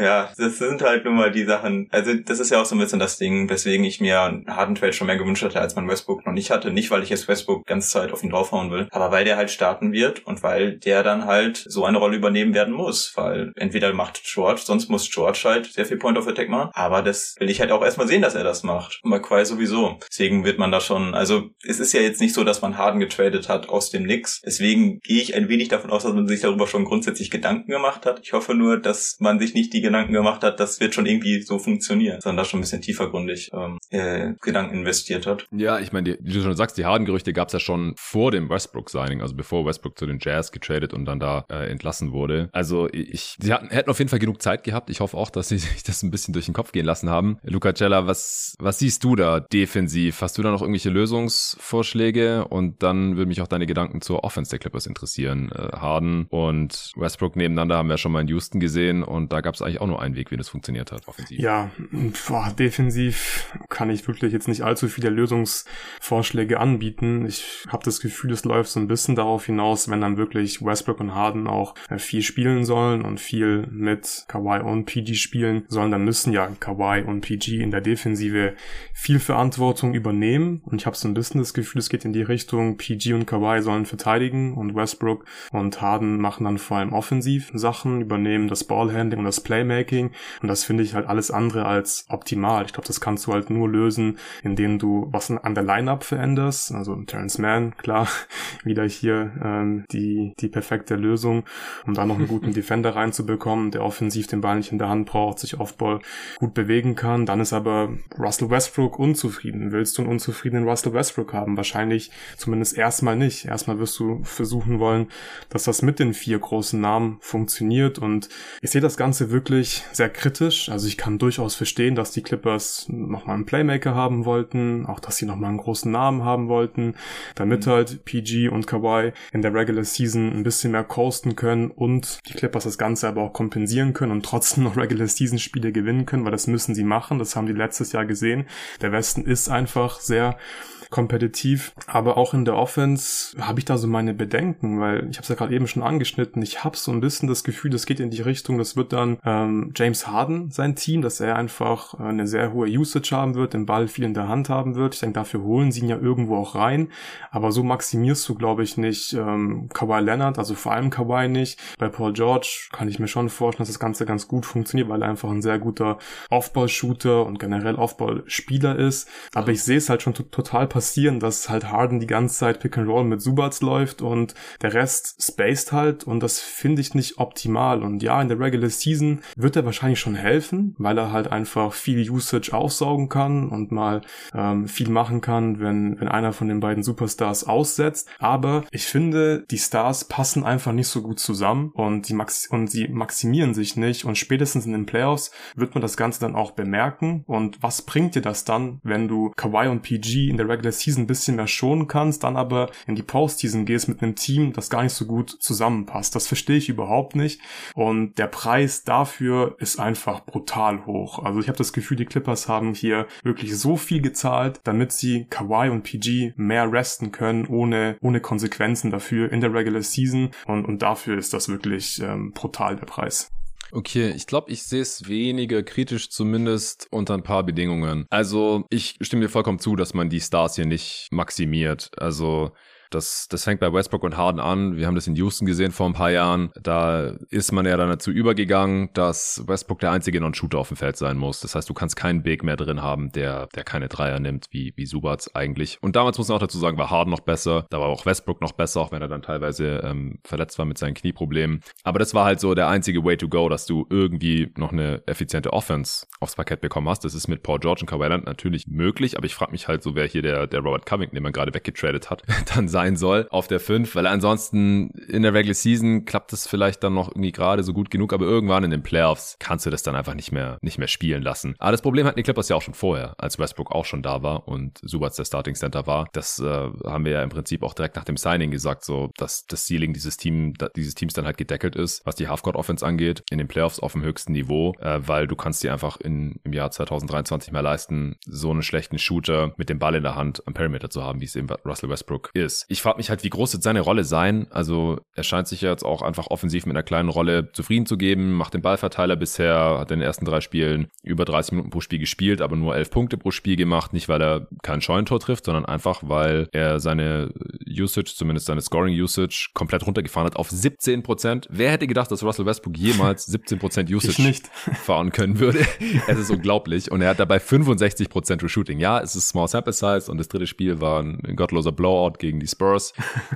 [0.00, 1.88] ja, das sind halt nun mal die Sachen.
[1.90, 4.74] Also das ist ja auch so ein bisschen das Ding, weswegen ich mir einen harten
[4.74, 6.70] Trade schon mehr gewünscht hatte, als man Westbrook noch nicht hatte.
[6.70, 9.50] Nicht, weil ich jetzt Westbrook ganze Zeit auf ihn draufhauen will, aber weil der halt
[9.50, 13.12] starten wird und weil der dann halt so eine Rolle übernehmen werden muss.
[13.16, 16.70] Weil entweder macht George, sonst muss George halt sehr viel Point of Attack machen.
[16.74, 19.00] Aber das will ich halt auch erstmal sehen, dass er das macht.
[19.02, 19.98] Und bei sowieso.
[20.10, 23.00] Deswegen wird man da schon, also es ist ja jetzt nicht so, dass man Harden
[23.00, 24.40] getradet hat aus dem Nix.
[24.44, 28.06] Deswegen gehe ich ein wenig davon aus, dass man sich darüber schon grundsätzlich Gedanken gemacht
[28.06, 28.20] hat.
[28.22, 31.42] Ich hoffe nur, dass man sich nicht die Gedanken gemacht hat, das wird schon irgendwie
[31.42, 35.46] so funktionieren, sondern da schon ein bisschen tiefergründig ähm, äh, Gedanken investiert hat.
[35.50, 38.30] Ja, ich meine, wie du schon sagst, die harden Gerüchte gab es ja schon vor
[38.30, 42.48] dem Westbrook-Signing, also bevor Westbrook zu den Jazz getradet und dann da äh, entlassen wurde.
[42.52, 44.90] Also ich, sie hatten, hätten auf jeden Fall genug Zeit gehabt.
[44.90, 47.38] Ich hoffe auch, dass sie sich das ein bisschen durch den Kopf gehen lassen haben.
[47.42, 50.22] Luca Cella, was, was siehst du da defensiv?
[50.22, 52.46] Hast du da noch irgendwelche Lösungsvorschläge?
[52.46, 55.50] Und dann würde mich auch deine Gedanken zur Offense der Clippers interessieren.
[55.52, 59.54] Äh, Harden und Westbrook nebeneinander haben wir schon mal in Houston gesehen und da gab
[59.54, 61.38] es eigentlich auch nur einen Weg, wie das funktioniert hat, offensiv.
[61.38, 61.70] Ja,
[62.28, 67.26] boah, defensiv kann ich wirklich jetzt nicht allzu viele Lösungsvorschläge anbieten.
[67.26, 71.00] Ich habe das Gefühl, es läuft so ein bisschen darauf hinaus, wenn dann wirklich Westbrook
[71.00, 75.90] und Harden auch äh, viel spielen sollen und viel mit Kawhi und PG spielen sollen,
[75.90, 78.54] dann müssen ja Kawhi und PG in der Defensive
[78.92, 80.62] viel Verantwortung übernehmen.
[80.64, 83.26] Und ich habe so ein bisschen das Gefühl, es geht in die Richtung, PG und
[83.26, 88.64] Kawhi sollen verteidigen und Westbrook und Harden machen dann vor allem offensiv Sachen, übernehmen das
[88.64, 90.10] Ballhandling und das Playmaking
[90.42, 92.64] und das finde ich halt alles andere als optimal.
[92.64, 96.72] Ich glaube, das kannst du halt nur lösen, indem du was an der Lineup veränderst.
[96.72, 98.08] Also Terrence Mann, klar,
[98.64, 101.44] wieder hier ähm, die, die perfekte Lösung,
[101.86, 105.06] um da noch einen guten Defender reinzubekommen, der offensiv den Ball nicht in der Hand
[105.06, 106.00] braucht, sich Offball
[106.38, 107.26] gut bewegen kann.
[107.26, 109.72] Dann ist aber Russell Westbrook unzufrieden.
[109.72, 111.56] Willst du einen unzufriedenen Russell Westbrook haben?
[111.56, 113.44] Wahrscheinlich zumindest erstmal nicht.
[113.44, 115.08] Erstmal wirst du versuchen wollen,
[115.48, 118.28] dass das mit den vier großen Namen funktioniert und
[118.62, 120.68] ich sehe das Ganze wirklich wirklich sehr kritisch.
[120.68, 125.16] Also ich kann durchaus verstehen, dass die Clippers nochmal einen Playmaker haben wollten, auch dass
[125.16, 126.94] sie nochmal einen großen Namen haben wollten,
[127.34, 127.70] damit mhm.
[127.70, 132.34] halt PG und Kawhi in der Regular Season ein bisschen mehr coasten können und die
[132.34, 136.24] Clippers das Ganze aber auch kompensieren können und trotzdem noch Regular Season Spiele gewinnen können,
[136.24, 137.18] weil das müssen sie machen.
[137.18, 138.46] Das haben die letztes Jahr gesehen.
[138.80, 140.38] Der Westen ist einfach sehr
[140.90, 141.72] kompetitiv.
[141.86, 145.28] Aber auch in der Offense habe ich da so meine Bedenken, weil ich habe es
[145.28, 146.42] ja gerade eben schon angeschnitten.
[146.42, 149.18] Ich habe so ein bisschen das Gefühl, das geht in die Richtung, das wird dann
[149.24, 153.54] ähm, James Harden sein Team, dass er einfach äh, eine sehr hohe Usage haben wird,
[153.54, 154.94] den Ball viel in der Hand haben wird.
[154.94, 156.88] Ich denke, dafür holen sie ihn ja irgendwo auch rein.
[157.30, 161.60] Aber so maximierst du, glaube ich, nicht ähm, Kawhi Leonard, also vor allem Kawhi nicht.
[161.78, 165.02] Bei Paul George kann ich mir schon vorstellen, dass das Ganze ganz gut funktioniert, weil
[165.02, 165.98] er einfach ein sehr guter
[166.30, 169.08] Offball-Shooter und generell Offball-Spieler ist.
[169.34, 172.60] Aber ich sehe es halt schon total passieren passieren, dass halt Harden die ganze Zeit
[172.60, 176.94] Pick and Roll mit Subats läuft und der Rest spaced halt und das finde ich
[176.94, 177.82] nicht optimal.
[177.82, 181.74] Und ja, in der Regular Season wird er wahrscheinlich schon helfen, weil er halt einfach
[181.74, 184.00] viel Usage aufsaugen kann und mal
[184.34, 188.08] ähm, viel machen kann, wenn, wenn einer von den beiden Superstars aussetzt.
[188.18, 192.70] Aber ich finde, die Stars passen einfach nicht so gut zusammen und die Max und
[192.70, 196.52] sie maximieren sich nicht und spätestens in den Playoffs wird man das Ganze dann auch
[196.52, 197.22] bemerken.
[197.26, 201.04] Und was bringt dir das dann, wenn du Kawhi und PG in der Regular Season
[201.04, 204.70] ein bisschen mehr schonen kannst, dann aber in die Postseason gehst mit einem Team, das
[204.70, 206.14] gar nicht so gut zusammenpasst.
[206.14, 207.40] Das verstehe ich überhaupt nicht.
[207.74, 211.24] Und der Preis dafür ist einfach brutal hoch.
[211.24, 215.26] Also ich habe das Gefühl, die Clippers haben hier wirklich so viel gezahlt, damit sie
[215.30, 220.30] Kawhi und PG mehr resten können, ohne, ohne Konsequenzen dafür in der Regular Season.
[220.46, 223.30] Und, und dafür ist das wirklich ähm, brutal der Preis.
[223.72, 228.06] Okay, ich glaube, ich sehe es weniger kritisch, zumindest unter ein paar Bedingungen.
[228.10, 231.90] Also, ich stimme dir vollkommen zu, dass man die Stars hier nicht maximiert.
[231.96, 232.52] Also,
[232.90, 234.76] das, das fängt bei Westbrook und Harden an.
[234.76, 236.50] Wir haben das in Houston gesehen vor ein paar Jahren.
[236.60, 240.96] Da ist man ja dann dazu übergegangen, dass Westbrook der einzige Non-Shooter auf dem Feld
[240.96, 241.40] sein muss.
[241.40, 244.74] Das heißt, du kannst keinen Big mehr drin haben, der, der keine Dreier nimmt, wie,
[244.76, 245.78] wie Subats eigentlich.
[245.80, 247.66] Und damals muss man auch dazu sagen, war Harden noch besser.
[247.70, 250.78] Da war auch Westbrook noch besser, auch wenn er dann teilweise ähm, verletzt war mit
[250.78, 251.60] seinen Knieproblemen.
[251.84, 255.02] Aber das war halt so der einzige Way to go, dass du irgendwie noch eine
[255.06, 257.04] effiziente Offense aufs Parkett bekommen hast.
[257.04, 259.82] Das ist mit Paul George und Kawhi Leonard natürlich möglich, aber ich frage mich halt
[259.82, 262.22] so, wer hier der, der Robert Covington, den man gerade weggetradet hat,
[262.54, 266.46] dann sein sein soll auf der 5, weil ansonsten in der Regular Season klappt es
[266.46, 269.70] vielleicht dann noch irgendwie gerade so gut genug, aber irgendwann in den Playoffs kannst du
[269.70, 271.54] das dann einfach nicht mehr, nicht mehr spielen lassen.
[271.58, 274.22] Aber das Problem hatten die Clippers ja auch schon vorher, als Westbrook auch schon da
[274.22, 276.08] war und Subats der Starting Center war.
[276.12, 279.46] Das äh, haben wir ja im Prinzip auch direkt nach dem Signing gesagt, so dass
[279.46, 283.22] das Ceiling dieses Team, dieses Teams dann halt gedeckelt ist, was die Halfcourt Offense angeht,
[283.30, 286.54] in den Playoffs auf dem höchsten Niveau, äh, weil du kannst dir einfach in, im
[286.54, 290.54] Jahr 2023 mehr leisten, so einen schlechten Shooter mit dem Ball in der Hand am
[290.54, 292.64] Perimeter zu haben, wie es eben Russell Westbrook ist.
[292.70, 294.46] Ich frage mich halt, wie groß wird seine Rolle sein?
[294.50, 298.34] Also er scheint sich jetzt auch einfach offensiv mit einer kleinen Rolle zufrieden zu geben,
[298.34, 301.98] macht den Ballverteiler bisher, hat in den ersten drei Spielen über 30 Minuten pro Spiel
[301.98, 305.64] gespielt, aber nur 11 Punkte pro Spiel gemacht, nicht weil er kein Scheunentor trifft, sondern
[305.64, 307.34] einfach, weil er seine
[307.68, 311.48] Usage, zumindest seine Scoring-Usage, komplett runtergefahren hat auf 17 Prozent.
[311.50, 314.42] Wer hätte gedacht, dass Russell Westbrook jemals 17 Prozent Usage
[314.74, 315.66] fahren können würde?
[316.06, 316.92] es ist unglaublich.
[316.92, 318.78] Und er hat dabei 65 Prozent Shooting.
[318.78, 322.38] Ja, es ist Small Sample Size und das dritte Spiel war ein gottloser Blowout gegen
[322.38, 322.92] die Spurs.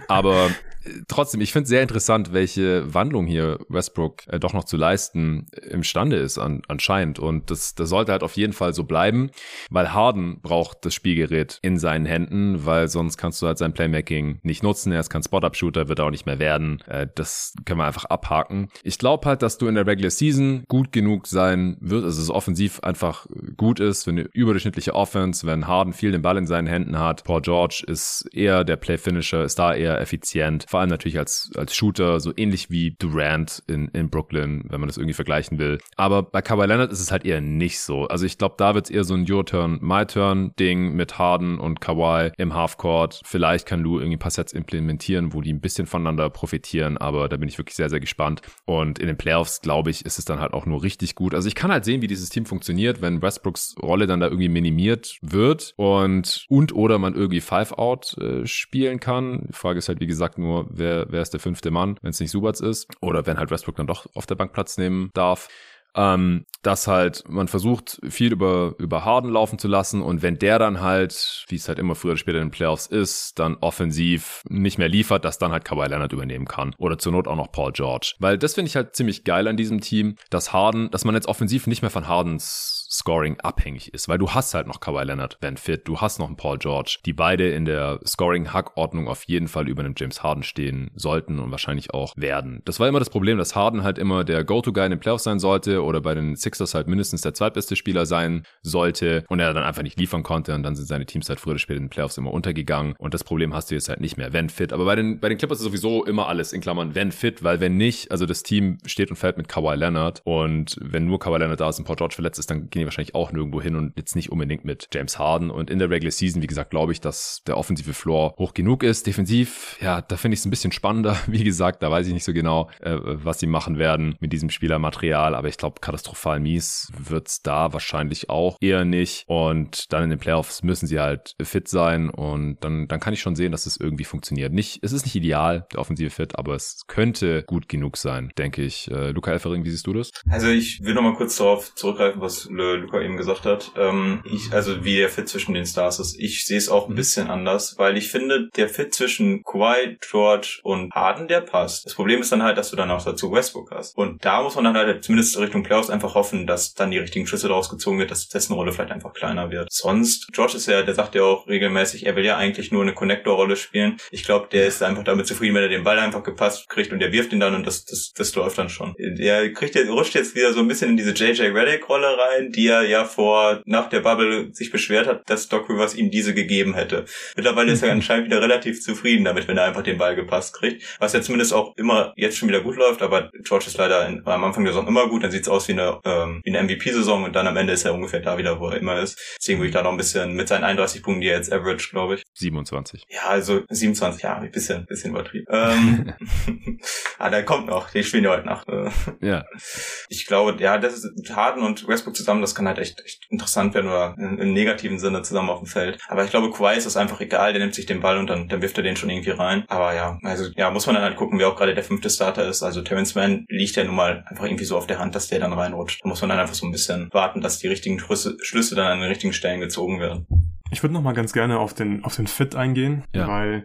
[0.08, 0.50] Aber
[0.84, 4.76] äh, trotzdem, ich finde es sehr interessant, welche Wandlung hier Westbrook äh, doch noch zu
[4.76, 7.18] leisten imstande ist an, anscheinend.
[7.18, 9.30] Und das, das sollte halt auf jeden Fall so bleiben,
[9.70, 14.40] weil Harden braucht das Spielgerät in seinen Händen, weil sonst kannst du halt sein Playmaking
[14.42, 14.92] nicht nutzen.
[14.92, 16.82] Er ist kein Spot-Up-Shooter, wird auch nicht mehr werden.
[16.86, 18.68] Äh, das können wir einfach abhaken.
[18.82, 22.30] Ich glaube halt, dass du in der Regular Season gut genug sein wirst, also es
[22.30, 26.66] offensiv einfach gut ist, wenn eine überdurchschnittliche Offense, wenn Harden viel den Ball in seinen
[26.66, 27.24] Händen hat.
[27.24, 30.66] Paul George ist eher der Play-Finisher, ist da eher effizient.
[30.68, 34.88] Vor allem natürlich als, als Shooter, so ähnlich wie Durant in, in Brooklyn, wenn man
[34.88, 35.78] das irgendwie vergleichen will.
[35.96, 38.06] Aber bei Kawhi Leonard ist es halt eher nicht so.
[38.06, 41.18] Also ich glaube, da wird es eher so ein Your Turn, My Turn Ding mit
[41.18, 43.20] Harden und Kawhi im Halfcourt.
[43.24, 47.28] Vielleicht kann Lou irgendwie ein paar Sets implementieren, wo die ein bisschen voneinander profitieren, aber
[47.28, 48.42] da bin ich wirklich sehr, sehr gespannt.
[48.64, 51.34] Und in den Playoffs, glaube ich, ist es dann halt auch nur richtig gut.
[51.34, 54.48] Also ich kann halt sehen, wie dieses Team funktioniert, wenn Westbrooks Rolle dann da irgendwie
[54.48, 59.46] minimiert wird und und oder man irgendwie Five-Out äh, spielen kann.
[59.48, 62.20] Die Frage ist halt, wie gesagt, nur, wer, wer ist der fünfte Mann, wenn es
[62.20, 62.88] nicht Subats ist.
[63.00, 65.48] Oder wenn halt Westbrook dann doch auf der Bank Platz nehmen darf
[65.94, 70.58] ähm, dass halt man versucht, viel über, über Harden laufen zu lassen und wenn der
[70.58, 74.42] dann halt, wie es halt immer früher oder später in den Playoffs ist, dann offensiv
[74.48, 76.74] nicht mehr liefert, dass dann halt Kawhi Leonard übernehmen kann.
[76.78, 78.14] Oder zur Not auch noch Paul George.
[78.18, 81.28] Weil das finde ich halt ziemlich geil an diesem Team, dass Harden, dass man jetzt
[81.28, 85.36] offensiv nicht mehr von Hardens Scoring abhängig ist, weil du hast halt noch Kawhi Leonard,
[85.40, 89.48] wenn fit, du hast noch einen Paul George, die beide in der Scoring-Hackordnung auf jeden
[89.48, 92.62] Fall über einem James Harden stehen sollten und wahrscheinlich auch werden.
[92.64, 95.40] Das war immer das Problem, dass Harden halt immer der Go-To-Guy in den Playoffs sein
[95.40, 99.64] sollte oder bei den Sixers halt mindestens der zweitbeste Spieler sein sollte und er dann
[99.64, 101.90] einfach nicht liefern konnte und dann sind seine Teams halt früher oder später in den
[101.90, 104.72] Playoffs immer untergegangen und das Problem hast du jetzt halt nicht mehr, wenn fit.
[104.72, 107.58] Aber bei den, bei den Clippers ist sowieso immer alles in Klammern, wenn fit, weil
[107.58, 111.38] wenn nicht, also das Team steht und fällt mit Kawhi Leonard und wenn nur Kawhi
[111.38, 113.76] Leonard da ist und Paul George verletzt ist, dann gehen die wahrscheinlich auch nirgendwo hin
[113.76, 116.92] und jetzt nicht unbedingt mit James Harden und in der Regular Season, wie gesagt, glaube
[116.92, 119.06] ich, dass der offensive Floor hoch genug ist.
[119.06, 121.18] Defensiv, ja, da finde ich es ein bisschen spannender.
[121.26, 124.50] Wie gesagt, da weiß ich nicht so genau, äh, was sie machen werden mit diesem
[124.50, 130.10] Spielermaterial, aber ich glaube, katastrophal mies wird's da wahrscheinlich auch eher nicht und dann in
[130.10, 133.66] den Playoffs müssen sie halt fit sein und dann, dann kann ich schon sehen, dass
[133.66, 134.52] es irgendwie funktioniert.
[134.52, 138.62] Nicht, es ist nicht ideal, der offensive Fit, aber es könnte gut genug sein, denke
[138.62, 138.90] ich.
[138.90, 140.10] Äh, Luca Elfering, wie siehst du das?
[140.28, 143.72] Also ich will noch mal kurz darauf zurückgreifen, was Luca eben gesagt hat.
[143.76, 146.18] Ähm, ich, also wie der Fit zwischen den Stars ist.
[146.18, 146.96] Ich sehe es auch ein mhm.
[146.96, 151.86] bisschen anders, weil ich finde, der Fit zwischen Kawhi, George und Harden, der passt.
[151.86, 153.96] Das Problem ist dann halt, dass du dann auch dazu Westbrook hast.
[153.96, 157.26] Und da muss man dann halt zumindest Richtung Playoffs einfach hoffen, dass dann die richtigen
[157.26, 159.68] Schlüsse daraus gezogen wird, dass dessen Rolle vielleicht einfach kleiner wird.
[159.70, 162.94] Sonst, George ist ja, der sagt ja auch regelmäßig, er will ja eigentlich nur eine
[162.94, 163.96] Connector-Rolle spielen.
[164.10, 167.00] Ich glaube, der ist einfach damit zufrieden, wenn er den Ball einfach gepasst kriegt und
[167.00, 168.94] der wirft ihn dann und das, das, das läuft dann schon.
[168.98, 172.68] Der kriegt jetzt, rutscht jetzt wieder so ein bisschen in diese JJ Reddick-Rolle rein, die
[172.68, 176.74] er ja vor, nach der Bubble sich beschwert hat, dass Doc Rivers ihm diese gegeben
[176.74, 177.04] hätte.
[177.36, 180.96] Mittlerweile ist er anscheinend wieder relativ zufrieden damit, wenn er einfach den Ball gepasst kriegt.
[180.98, 184.26] Was ja zumindest auch immer jetzt schon wieder gut läuft, aber George ist leider in,
[184.26, 187.24] am Anfang der Saison immer gut, dann sieht's aus wie eine, ähm, wie eine MVP-Saison
[187.24, 189.18] und dann am Ende ist er ungefähr da wieder, wo er immer ist.
[189.38, 191.88] Deswegen würde ich da noch ein bisschen mit seinen 31 Punkten, die er jetzt average,
[191.90, 192.22] glaube ich.
[192.34, 193.04] 27.
[193.08, 195.46] Ja, also 27, ja, ein bisschen, bisschen übertrieben.
[195.50, 196.12] Ähm,
[197.18, 198.68] ah, da kommt noch, die spielen ja heute Nacht.
[198.68, 198.90] Äh.
[199.20, 199.44] ja.
[200.08, 203.74] Ich glaube, ja, das ist Harden und Westbrook zusammen, das kann halt echt, echt interessant
[203.74, 205.98] werden oder im negativen Sinne zusammen auf dem Feld.
[206.08, 208.48] Aber ich glaube, Kawhi ist das einfach egal, der nimmt sich den Ball und dann,
[208.48, 209.64] dann wirft er den schon irgendwie rein.
[209.68, 212.46] Aber ja, also ja, muss man dann halt gucken, wer auch gerade der fünfte Starter
[212.46, 212.62] ist.
[212.62, 215.40] Also Terrence Mann liegt ja nun mal einfach irgendwie so auf der Hand, dass der
[215.40, 216.04] dann reinrutscht.
[216.04, 218.86] Da muss man dann einfach so ein bisschen warten, dass die richtigen Schlüsse, Schlüsse dann
[218.86, 220.26] an den richtigen Stellen gezogen werden.
[220.70, 223.28] Ich würde noch mal ganz gerne auf den auf den Fit eingehen, ja.
[223.28, 223.62] weil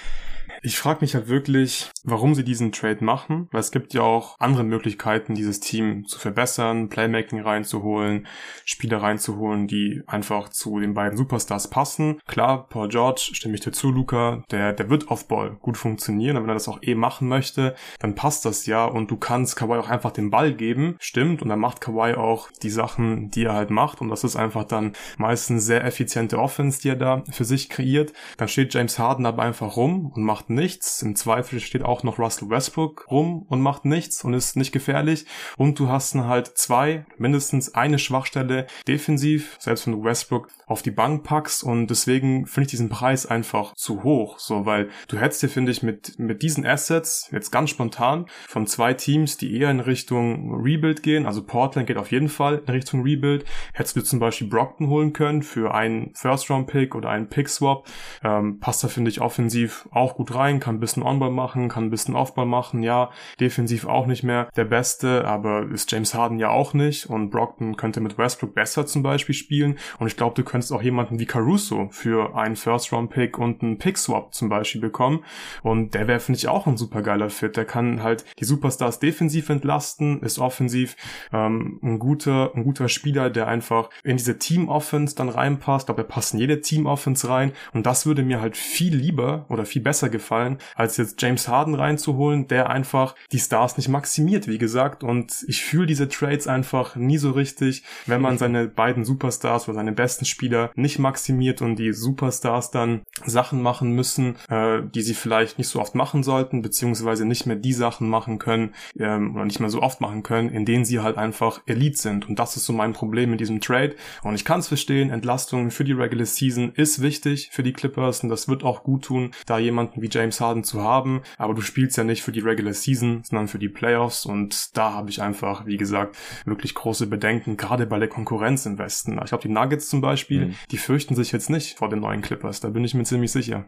[0.61, 4.35] ich frage mich halt wirklich, warum sie diesen Trade machen, weil es gibt ja auch
[4.39, 8.27] andere Möglichkeiten, dieses Team zu verbessern, Playmaking reinzuholen,
[8.65, 12.19] Spieler reinzuholen, die einfach zu den beiden Superstars passen.
[12.27, 16.43] Klar, Paul George, stimme ich dir zu, Luca, der, der wird Offball gut funktionieren, aber
[16.43, 19.77] wenn er das auch eh machen möchte, dann passt das ja und du kannst Kawhi
[19.77, 23.53] auch einfach den Ball geben, stimmt, und dann macht Kawhi auch die Sachen, die er
[23.53, 27.45] halt macht und das ist einfach dann meistens sehr effiziente Offense, die er da für
[27.45, 28.13] sich kreiert.
[28.37, 31.01] Dann steht James Harden aber einfach rum und macht nichts.
[31.01, 35.25] Im Zweifel steht auch noch Russell Westbrook rum und macht nichts und ist nicht gefährlich.
[35.57, 40.81] Und du hast dann halt zwei, mindestens eine Schwachstelle defensiv, selbst wenn du Westbrook auf
[40.81, 45.17] die Bank packst und deswegen finde ich diesen Preis einfach zu hoch, so, weil du
[45.17, 49.57] hättest dir, finde ich, mit, mit diesen Assets jetzt ganz spontan von zwei Teams, die
[49.57, 53.95] eher in Richtung Rebuild gehen, also Portland geht auf jeden Fall in Richtung Rebuild, hättest
[53.95, 57.87] du zum Beispiel Brockton holen können für einen First-Round-Pick oder einen Pick-Swap,
[58.23, 61.85] ähm, passt da, finde ich, offensiv auch gut rein, kann ein bisschen On-Ball machen, kann
[61.85, 63.09] ein bisschen Off-Ball machen, ja,
[63.39, 67.75] defensiv auch nicht mehr der Beste, aber ist James Harden ja auch nicht und Brockton
[67.77, 71.25] könnte mit Westbrook besser zum Beispiel spielen und ich glaube, du könntest auch jemanden wie
[71.25, 75.23] Caruso für einen First-Round-Pick und einen Pick-Swap zum Beispiel bekommen.
[75.63, 77.57] Und der wäre, finde ich, auch ein super geiler Fit.
[77.57, 80.95] Der kann halt die Superstars defensiv entlasten, ist offensiv
[81.33, 85.89] ähm, ein guter, ein guter Spieler, der einfach in diese Team-Offense dann reinpasst.
[85.89, 87.51] Der passt in jede Team-Offense rein.
[87.73, 90.28] Und das würde mir halt viel lieber oder viel besser gefallen,
[90.75, 95.03] als jetzt James Harden reinzuholen, der einfach die Stars nicht maximiert, wie gesagt.
[95.03, 99.75] Und ich fühle diese Trades einfach nie so richtig, wenn man seine beiden Superstars oder
[99.75, 105.13] seine besten Spieler nicht maximiert und die Superstars dann Sachen machen müssen, äh, die sie
[105.13, 109.45] vielleicht nicht so oft machen sollten, beziehungsweise nicht mehr die Sachen machen können ähm, oder
[109.45, 112.29] nicht mehr so oft machen können, in denen sie halt einfach Elite sind.
[112.29, 113.95] Und das ist so mein Problem mit diesem Trade.
[114.23, 118.23] Und ich kann es verstehen, Entlastung für die Regular Season ist wichtig für die Clippers
[118.23, 121.21] und das wird auch gut tun, da jemanden wie James Harden zu haben.
[121.37, 124.93] Aber du spielst ja nicht für die Regular Season, sondern für die Playoffs und da
[124.93, 126.15] habe ich einfach, wie gesagt,
[126.45, 129.19] wirklich große Bedenken, gerade bei der Konkurrenz im Westen.
[129.23, 130.55] Ich glaube, die Nuggets zum Beispiel Spiel, mhm.
[130.69, 132.59] die fürchten sich jetzt nicht vor den neuen Clippers.
[132.59, 133.65] Da bin ich mir ziemlich sicher.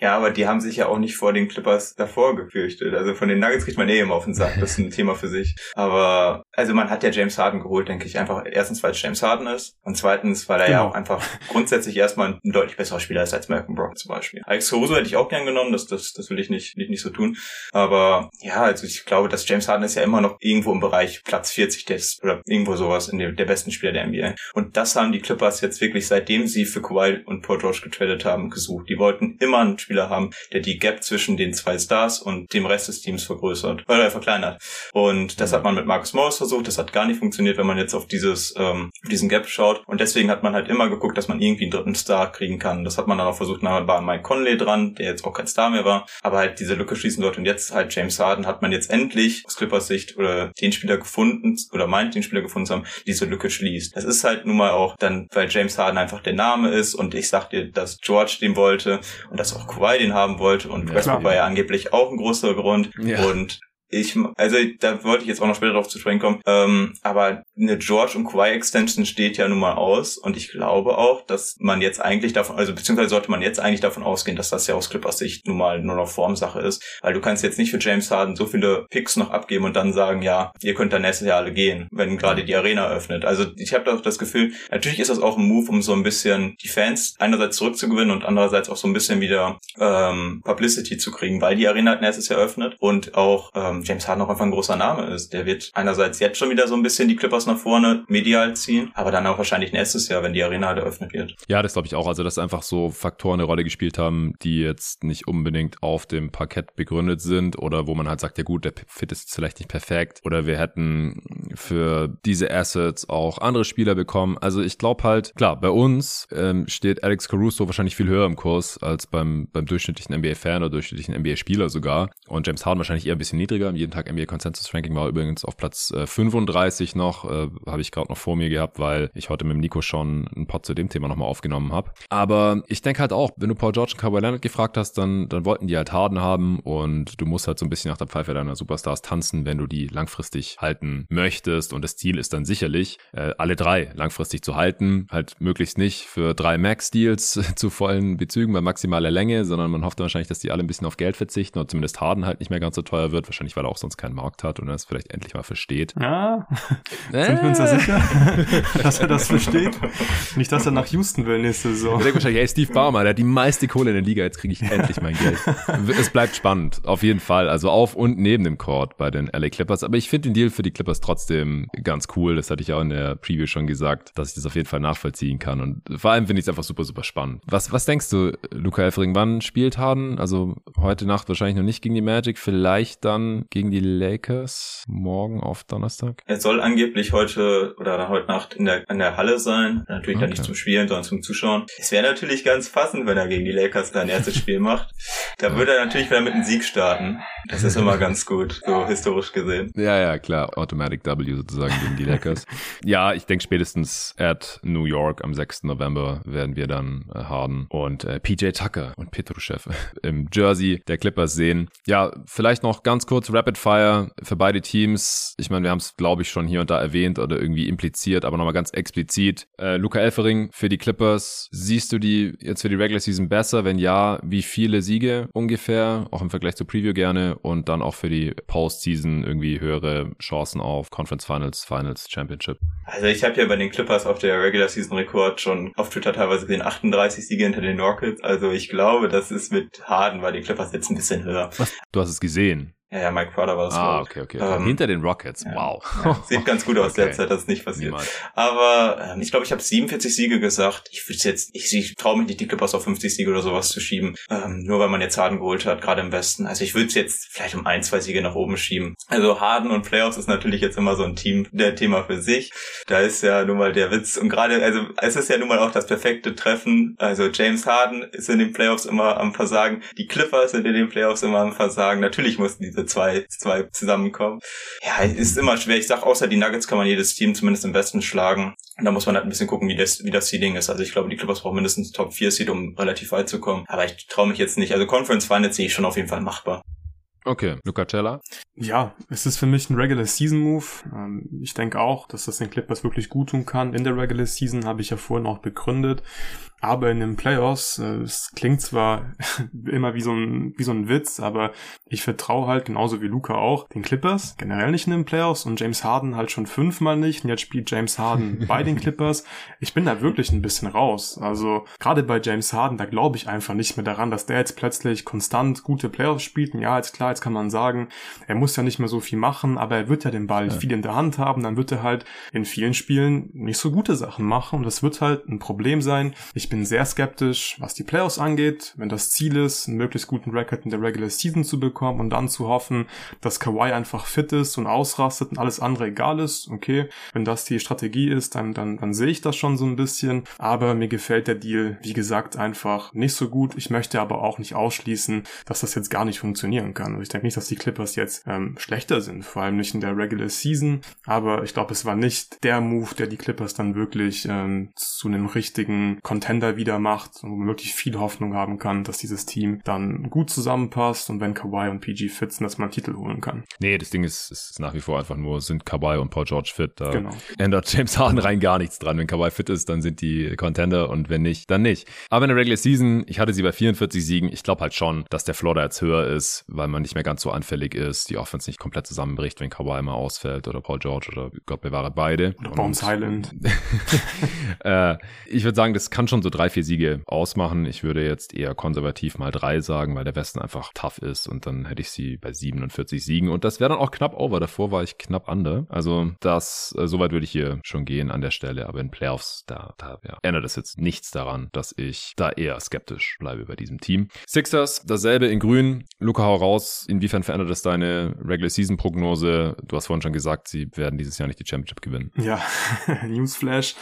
[0.00, 2.94] Ja, aber die haben sich ja auch nicht vor den Clippers davor gefürchtet.
[2.94, 4.54] Also von den Nuggets kriegt man eh immer auf den Sack.
[4.60, 5.56] Das ist ein Thema für sich.
[5.74, 9.22] Aber also man hat ja James Harden geholt, denke ich, einfach erstens, weil es James
[9.22, 10.78] Harden ist und zweitens, weil er genau.
[10.84, 14.42] ja auch einfach grundsätzlich erstmal ein deutlich besserer Spieler ist als Malcolm Brock zum Beispiel.
[14.44, 17.02] Alex Caruso hätte ich auch gern genommen, das, das, das will ich nicht, nicht, nicht
[17.02, 17.36] so tun.
[17.72, 21.24] Aber ja, also ich glaube, dass James Harden ist ja immer noch irgendwo im Bereich
[21.24, 24.34] Platz 40 des, oder irgendwo sowas in dem, der besten Spieler der NBA.
[24.54, 28.24] Und das haben die Clippers jetzt wirklich, seitdem sie für Kawhi und Paul George getradet
[28.24, 28.88] haben, gesucht.
[28.88, 32.66] Die wollten immer einen Spieler haben, der die Gap zwischen den zwei Stars und dem
[32.66, 34.60] Rest des Teams vergrößert oder verkleinert.
[34.92, 37.78] Und das hat man mit Marcus Morris versucht, das hat gar nicht funktioniert, wenn man
[37.78, 39.82] jetzt auf dieses ähm, diesen Gap schaut.
[39.86, 42.84] Und deswegen hat man halt immer geguckt, dass man irgendwie einen dritten Star kriegen kann.
[42.84, 45.46] Das hat man dann auch versucht, da war Mike Conley dran, der jetzt auch kein
[45.46, 47.38] Star mehr war, aber halt diese Lücke schließen dort.
[47.38, 50.98] Und jetzt halt James Harden hat man jetzt endlich aus Clippers Sicht oder den Spieler
[50.98, 53.96] gefunden oder meint den Spieler gefunden zu haben, diese Lücke schließt.
[53.96, 57.14] Das ist halt nun mal auch dann, weil James Harden einfach der Name ist und
[57.14, 60.88] ich sag dir, dass George den wollte und dass auch Kawhi den haben wollte und
[60.88, 63.24] ja, Westbrook war ja angeblich auch ein großer Grund ja.
[63.24, 63.60] und
[63.90, 67.42] ich, also da wollte ich jetzt auch noch später drauf zu sprechen kommen, ähm, aber
[67.60, 71.56] eine George und Kawhi Extension steht ja nun mal aus und ich glaube auch, dass
[71.58, 74.74] man jetzt eigentlich davon, also beziehungsweise sollte man jetzt eigentlich davon ausgehen, dass das ja
[74.74, 77.78] aus Clippers Sicht nun mal nur noch Formsache ist, weil du kannst jetzt nicht für
[77.78, 81.26] James Harden so viele Picks noch abgeben und dann sagen, ja, ihr könnt dann nächstes
[81.26, 83.24] Jahr alle gehen, wenn gerade die Arena öffnet.
[83.24, 86.02] Also ich habe doch das Gefühl, natürlich ist das auch ein Move, um so ein
[86.02, 91.10] bisschen die Fans einerseits zurückzugewinnen und andererseits auch so ein bisschen wieder ähm, Publicity zu
[91.10, 94.44] kriegen, weil die Arena halt nächstes Jahr öffnet und auch ähm, James Harden auch einfach
[94.44, 95.32] ein großer Name ist.
[95.32, 98.90] Der wird einerseits jetzt schon wieder so ein bisschen die Clippers nach vorne medial ziehen,
[98.94, 101.34] aber dann auch wahrscheinlich nächstes Jahr, wenn die Arena halt eröffnet wird.
[101.48, 102.06] Ja, das glaube ich auch.
[102.06, 106.30] Also, dass einfach so Faktoren eine Rolle gespielt haben, die jetzt nicht unbedingt auf dem
[106.30, 109.68] Parkett begründet sind oder wo man halt sagt, ja gut, der Fit ist vielleicht nicht
[109.68, 114.38] perfekt oder wir hätten für diese Assets auch andere Spieler bekommen.
[114.38, 118.36] Also ich glaube halt, klar, bei uns ähm, steht Alex Caruso wahrscheinlich viel höher im
[118.36, 123.14] Kurs als beim, beim durchschnittlichen NBA-Fan oder durchschnittlichen NBA-Spieler sogar und James Harden wahrscheinlich eher
[123.14, 126.94] ein bisschen niedriger im jeden Tag NBA Consensus Ranking war übrigens auf Platz äh, 35
[126.94, 129.82] noch, äh, habe ich gerade noch vor mir gehabt, weil ich heute mit dem Nico
[129.82, 131.92] schon ein Pod zu dem Thema nochmal aufgenommen habe.
[132.08, 135.28] Aber ich denke halt auch, wenn du Paul George und Kawhi Leonard gefragt hast, dann,
[135.28, 138.06] dann wollten die halt Harden haben und du musst halt so ein bisschen nach der
[138.06, 142.44] Pfeife deiner Superstars tanzen, wenn du die langfristig halten möchtest und das Ziel ist dann
[142.44, 148.16] sicherlich, äh, alle drei langfristig zu halten, halt möglichst nicht für drei Max-Deals zu vollen
[148.16, 150.96] Bezügen bei maximaler Länge, sondern man hofft dann wahrscheinlich, dass die alle ein bisschen auf
[150.96, 153.68] Geld verzichten oder zumindest Harden halt nicht mehr ganz so teuer wird, wahrscheinlich weil er
[153.68, 155.94] auch sonst keinen Markt hat und er es vielleicht endlich mal versteht.
[156.00, 156.46] Ja.
[157.26, 158.02] sind wir uns da sicher,
[158.82, 159.78] dass er das versteht?
[160.36, 161.98] Nicht, dass er nach Houston will nächste Saison.
[161.98, 164.38] Er denkt wahrscheinlich, hey, Steve Baumer, der hat die meiste Kohle in der Liga, jetzt
[164.38, 165.38] kriege ich endlich mein Geld.
[165.98, 167.48] es bleibt spannend, auf jeden Fall.
[167.48, 169.82] Also auf und neben dem Court bei den LA Clippers.
[169.82, 172.36] Aber ich finde den Deal für die Clippers trotzdem ganz cool.
[172.36, 174.80] Das hatte ich auch in der Preview schon gesagt, dass ich das auf jeden Fall
[174.80, 175.60] nachvollziehen kann.
[175.60, 177.42] Und vor allem finde ich es einfach super, super spannend.
[177.46, 180.18] Was, was denkst du, Luca Elfring, wann spielt Harden?
[180.18, 185.40] Also heute Nacht wahrscheinlich noch nicht gegen die Magic, vielleicht dann gegen die Lakers morgen
[185.40, 186.22] auf Donnerstag?
[186.26, 189.84] Er soll angeblich heute oder heute Nacht in der, in der Halle sein.
[189.88, 190.20] Natürlich okay.
[190.20, 191.66] dann nicht zum Spielen, sondern zum Zuschauen.
[191.78, 194.90] Es wäre natürlich ganz passend, wenn er gegen die Lakers sein erstes Spiel macht.
[195.38, 197.20] Da würde er natürlich wieder mit einem Sieg starten.
[197.48, 199.70] Das ist immer ganz gut, so historisch gesehen.
[199.76, 200.56] Ja, ja, klar.
[200.58, 202.44] Automatic W sozusagen gegen die Lakers.
[202.84, 205.64] ja, ich denke spätestens at New York am 6.
[205.64, 209.58] November werden wir dann äh, Harden und äh, PJ Tucker und Petruschew
[210.02, 211.68] im Jersey der Clippers sehen.
[211.86, 215.34] Ja, vielleicht noch ganz kurz Rapid Fire für beide Teams.
[215.38, 218.24] Ich meine, wir haben es, glaube ich, schon hier und da erwähnt oder irgendwie impliziert,
[218.24, 219.46] aber nochmal ganz explizit.
[219.58, 221.48] Äh, Luca Elfering für die Clippers.
[221.52, 223.64] Siehst du die jetzt für die Regular Season besser?
[223.64, 226.06] Wenn ja, wie viele Siege ungefähr?
[226.10, 227.38] Auch im Vergleich zur Preview gerne.
[227.38, 232.58] Und dann auch für die Postseason irgendwie höhere Chancen auf Conference Finals, Finals, Championship.
[232.84, 236.12] Also ich habe ja bei den Clippers auf der Regular Season Rekord schon auf Twitter
[236.12, 238.22] teilweise gesehen, 38 Siege hinter den Rockets.
[238.22, 241.50] Also ich glaube, das ist mit Harden bei den Clippers jetzt ein bisschen höher.
[241.58, 241.72] Was?
[241.92, 242.74] Du hast es gesehen.
[242.90, 244.38] Ja, ja, Mike Crowder war das Ah, okay, okay.
[244.40, 245.84] Ähm, Hinter den Rockets, ja, wow.
[246.04, 247.04] Ja, sieht ganz gut aus okay.
[247.04, 247.90] derzeit, das ist nicht passiert.
[247.90, 248.10] Niemals.
[248.34, 250.88] Aber ähm, ich glaube, ich habe 47 Siege gesagt.
[250.90, 253.68] Ich würde jetzt, ich, ich traue mich nicht, die Clippers auf 50 Siege oder sowas
[253.68, 254.16] zu schieben.
[254.30, 256.46] Ähm, nur weil man jetzt Harden geholt hat, gerade im Westen.
[256.46, 258.94] Also ich würde es jetzt vielleicht um ein, zwei Siege nach oben schieben.
[259.08, 262.52] Also Harden und Playoffs ist natürlich jetzt immer so ein Team, der Thema für sich.
[262.86, 264.16] Da ist ja nun mal der Witz.
[264.16, 266.94] Und gerade, also es ist ja nun mal auch das perfekte Treffen.
[266.98, 269.82] Also James Harden ist in den Playoffs immer am Versagen.
[269.98, 272.00] Die Clippers sind in den Playoffs immer am Versagen.
[272.00, 274.40] Natürlich mussten diese zwei, zwei zusammenkommen.
[274.82, 275.76] Ja, ist immer schwer.
[275.76, 278.54] Ich sag, außer die Nuggets kann man jedes Team zumindest im Westen schlagen.
[278.78, 280.70] Und da muss man halt ein bisschen gucken, wie das, wie das Seeding ist.
[280.70, 283.64] Also ich glaube, die Clippers brauchen mindestens Top 4 Seed, um relativ weit zu kommen.
[283.68, 284.72] Aber ich traue mich jetzt nicht.
[284.72, 286.62] Also Conference Finals sehe ich schon auf jeden Fall machbar.
[287.28, 288.22] Okay, Luca Cella.
[288.54, 290.64] Ja, es ist für mich ein Regular Season Move.
[290.94, 293.74] Ähm, ich denke auch, dass das den Clippers wirklich gut tun kann.
[293.74, 296.02] In der Regular Season habe ich ja vorhin auch begründet.
[296.60, 299.12] Aber in den Playoffs, äh, es klingt zwar
[299.66, 301.52] immer wie so ein, wie so ein Witz, aber
[301.86, 305.60] ich vertraue halt genauso wie Luca auch den Clippers, generell nicht in den Playoffs und
[305.60, 309.24] James Harden halt schon fünfmal nicht und jetzt spielt James Harden bei den Clippers.
[309.60, 311.18] Ich bin da wirklich ein bisschen raus.
[311.20, 314.56] Also gerade bei James Harden, da glaube ich einfach nicht mehr daran, dass der jetzt
[314.56, 316.54] plötzlich konstant gute Playoffs spielt.
[316.54, 317.88] Und ja, jetzt klar, Jetzt kann man sagen,
[318.28, 320.54] er muss ja nicht mehr so viel machen, aber er wird ja den Ball ja.
[320.54, 323.96] viel in der Hand haben, dann wird er halt in vielen Spielen nicht so gute
[323.96, 326.14] Sachen machen und das wird halt ein Problem sein.
[326.34, 330.30] Ich bin sehr skeptisch, was die Playoffs angeht, wenn das Ziel ist, einen möglichst guten
[330.30, 332.86] Record in der Regular Season zu bekommen und dann zu hoffen,
[333.20, 336.48] dass Kawhi einfach fit ist und ausrastet und alles andere egal ist.
[336.48, 339.76] Okay, wenn das die Strategie ist, dann, dann, dann sehe ich das schon so ein
[339.76, 343.54] bisschen, aber mir gefällt der Deal, wie gesagt, einfach nicht so gut.
[343.56, 346.92] Ich möchte aber auch nicht ausschließen, dass das jetzt gar nicht funktionieren kann.
[346.92, 349.80] Also ich denke nicht, dass die Clippers jetzt ähm, schlechter sind, vor allem nicht in
[349.80, 353.74] der Regular Season, aber ich glaube, es war nicht der Move, der die Clippers dann
[353.74, 358.58] wirklich ähm, zu einem richtigen Contender wieder macht und wo man wirklich viel Hoffnung haben
[358.58, 362.58] kann, dass dieses Team dann gut zusammenpasst und wenn Kawhi und PG fit sind, dass
[362.58, 363.44] man einen Titel holen kann.
[363.60, 366.52] Nee, das Ding ist, ist nach wie vor einfach nur, sind Kawhi und Paul George
[366.54, 366.72] fit.
[366.76, 367.10] Da genau.
[367.38, 368.98] ändert James Harden rein gar nichts dran.
[368.98, 371.88] Wenn Kawhi fit ist, dann sind die Contender und wenn nicht, dann nicht.
[372.10, 374.32] Aber in der Regular Season, ich hatte sie bei 44 Siegen.
[374.32, 377.04] Ich glaube halt schon, dass der Floor da jetzt höher ist, weil man nicht mehr
[377.04, 380.78] ganz so anfällig ist, die Offense nicht komplett zusammenbricht, wenn Kawhi mal ausfällt oder Paul
[380.78, 382.34] George oder Gott bewahre beide.
[382.38, 383.34] Oder Bones Highland.
[384.64, 387.66] äh, ich würde sagen, das kann schon so drei, vier Siege ausmachen.
[387.66, 391.46] Ich würde jetzt eher konservativ mal drei sagen, weil der Westen einfach tough ist und
[391.46, 394.40] dann hätte ich sie bei 47 Siegen und das wäre dann auch knapp over.
[394.40, 395.66] Davor war ich knapp under.
[395.68, 399.44] Also das, äh, soweit würde ich hier schon gehen an der Stelle, aber in Playoffs,
[399.46, 403.56] da, da ja, ändert es jetzt nichts daran, dass ich da eher skeptisch bleibe bei
[403.56, 404.08] diesem Team.
[404.26, 405.84] Sixers, dasselbe in grün.
[405.98, 406.86] Luca, hau raus.
[406.88, 409.56] Inwiefern verändert es deine Regular Season Prognose?
[409.66, 412.12] Du hast vorhin schon gesagt, sie werden dieses Jahr nicht die Championship gewinnen.
[412.16, 412.40] Ja,
[413.06, 413.74] Newsflash.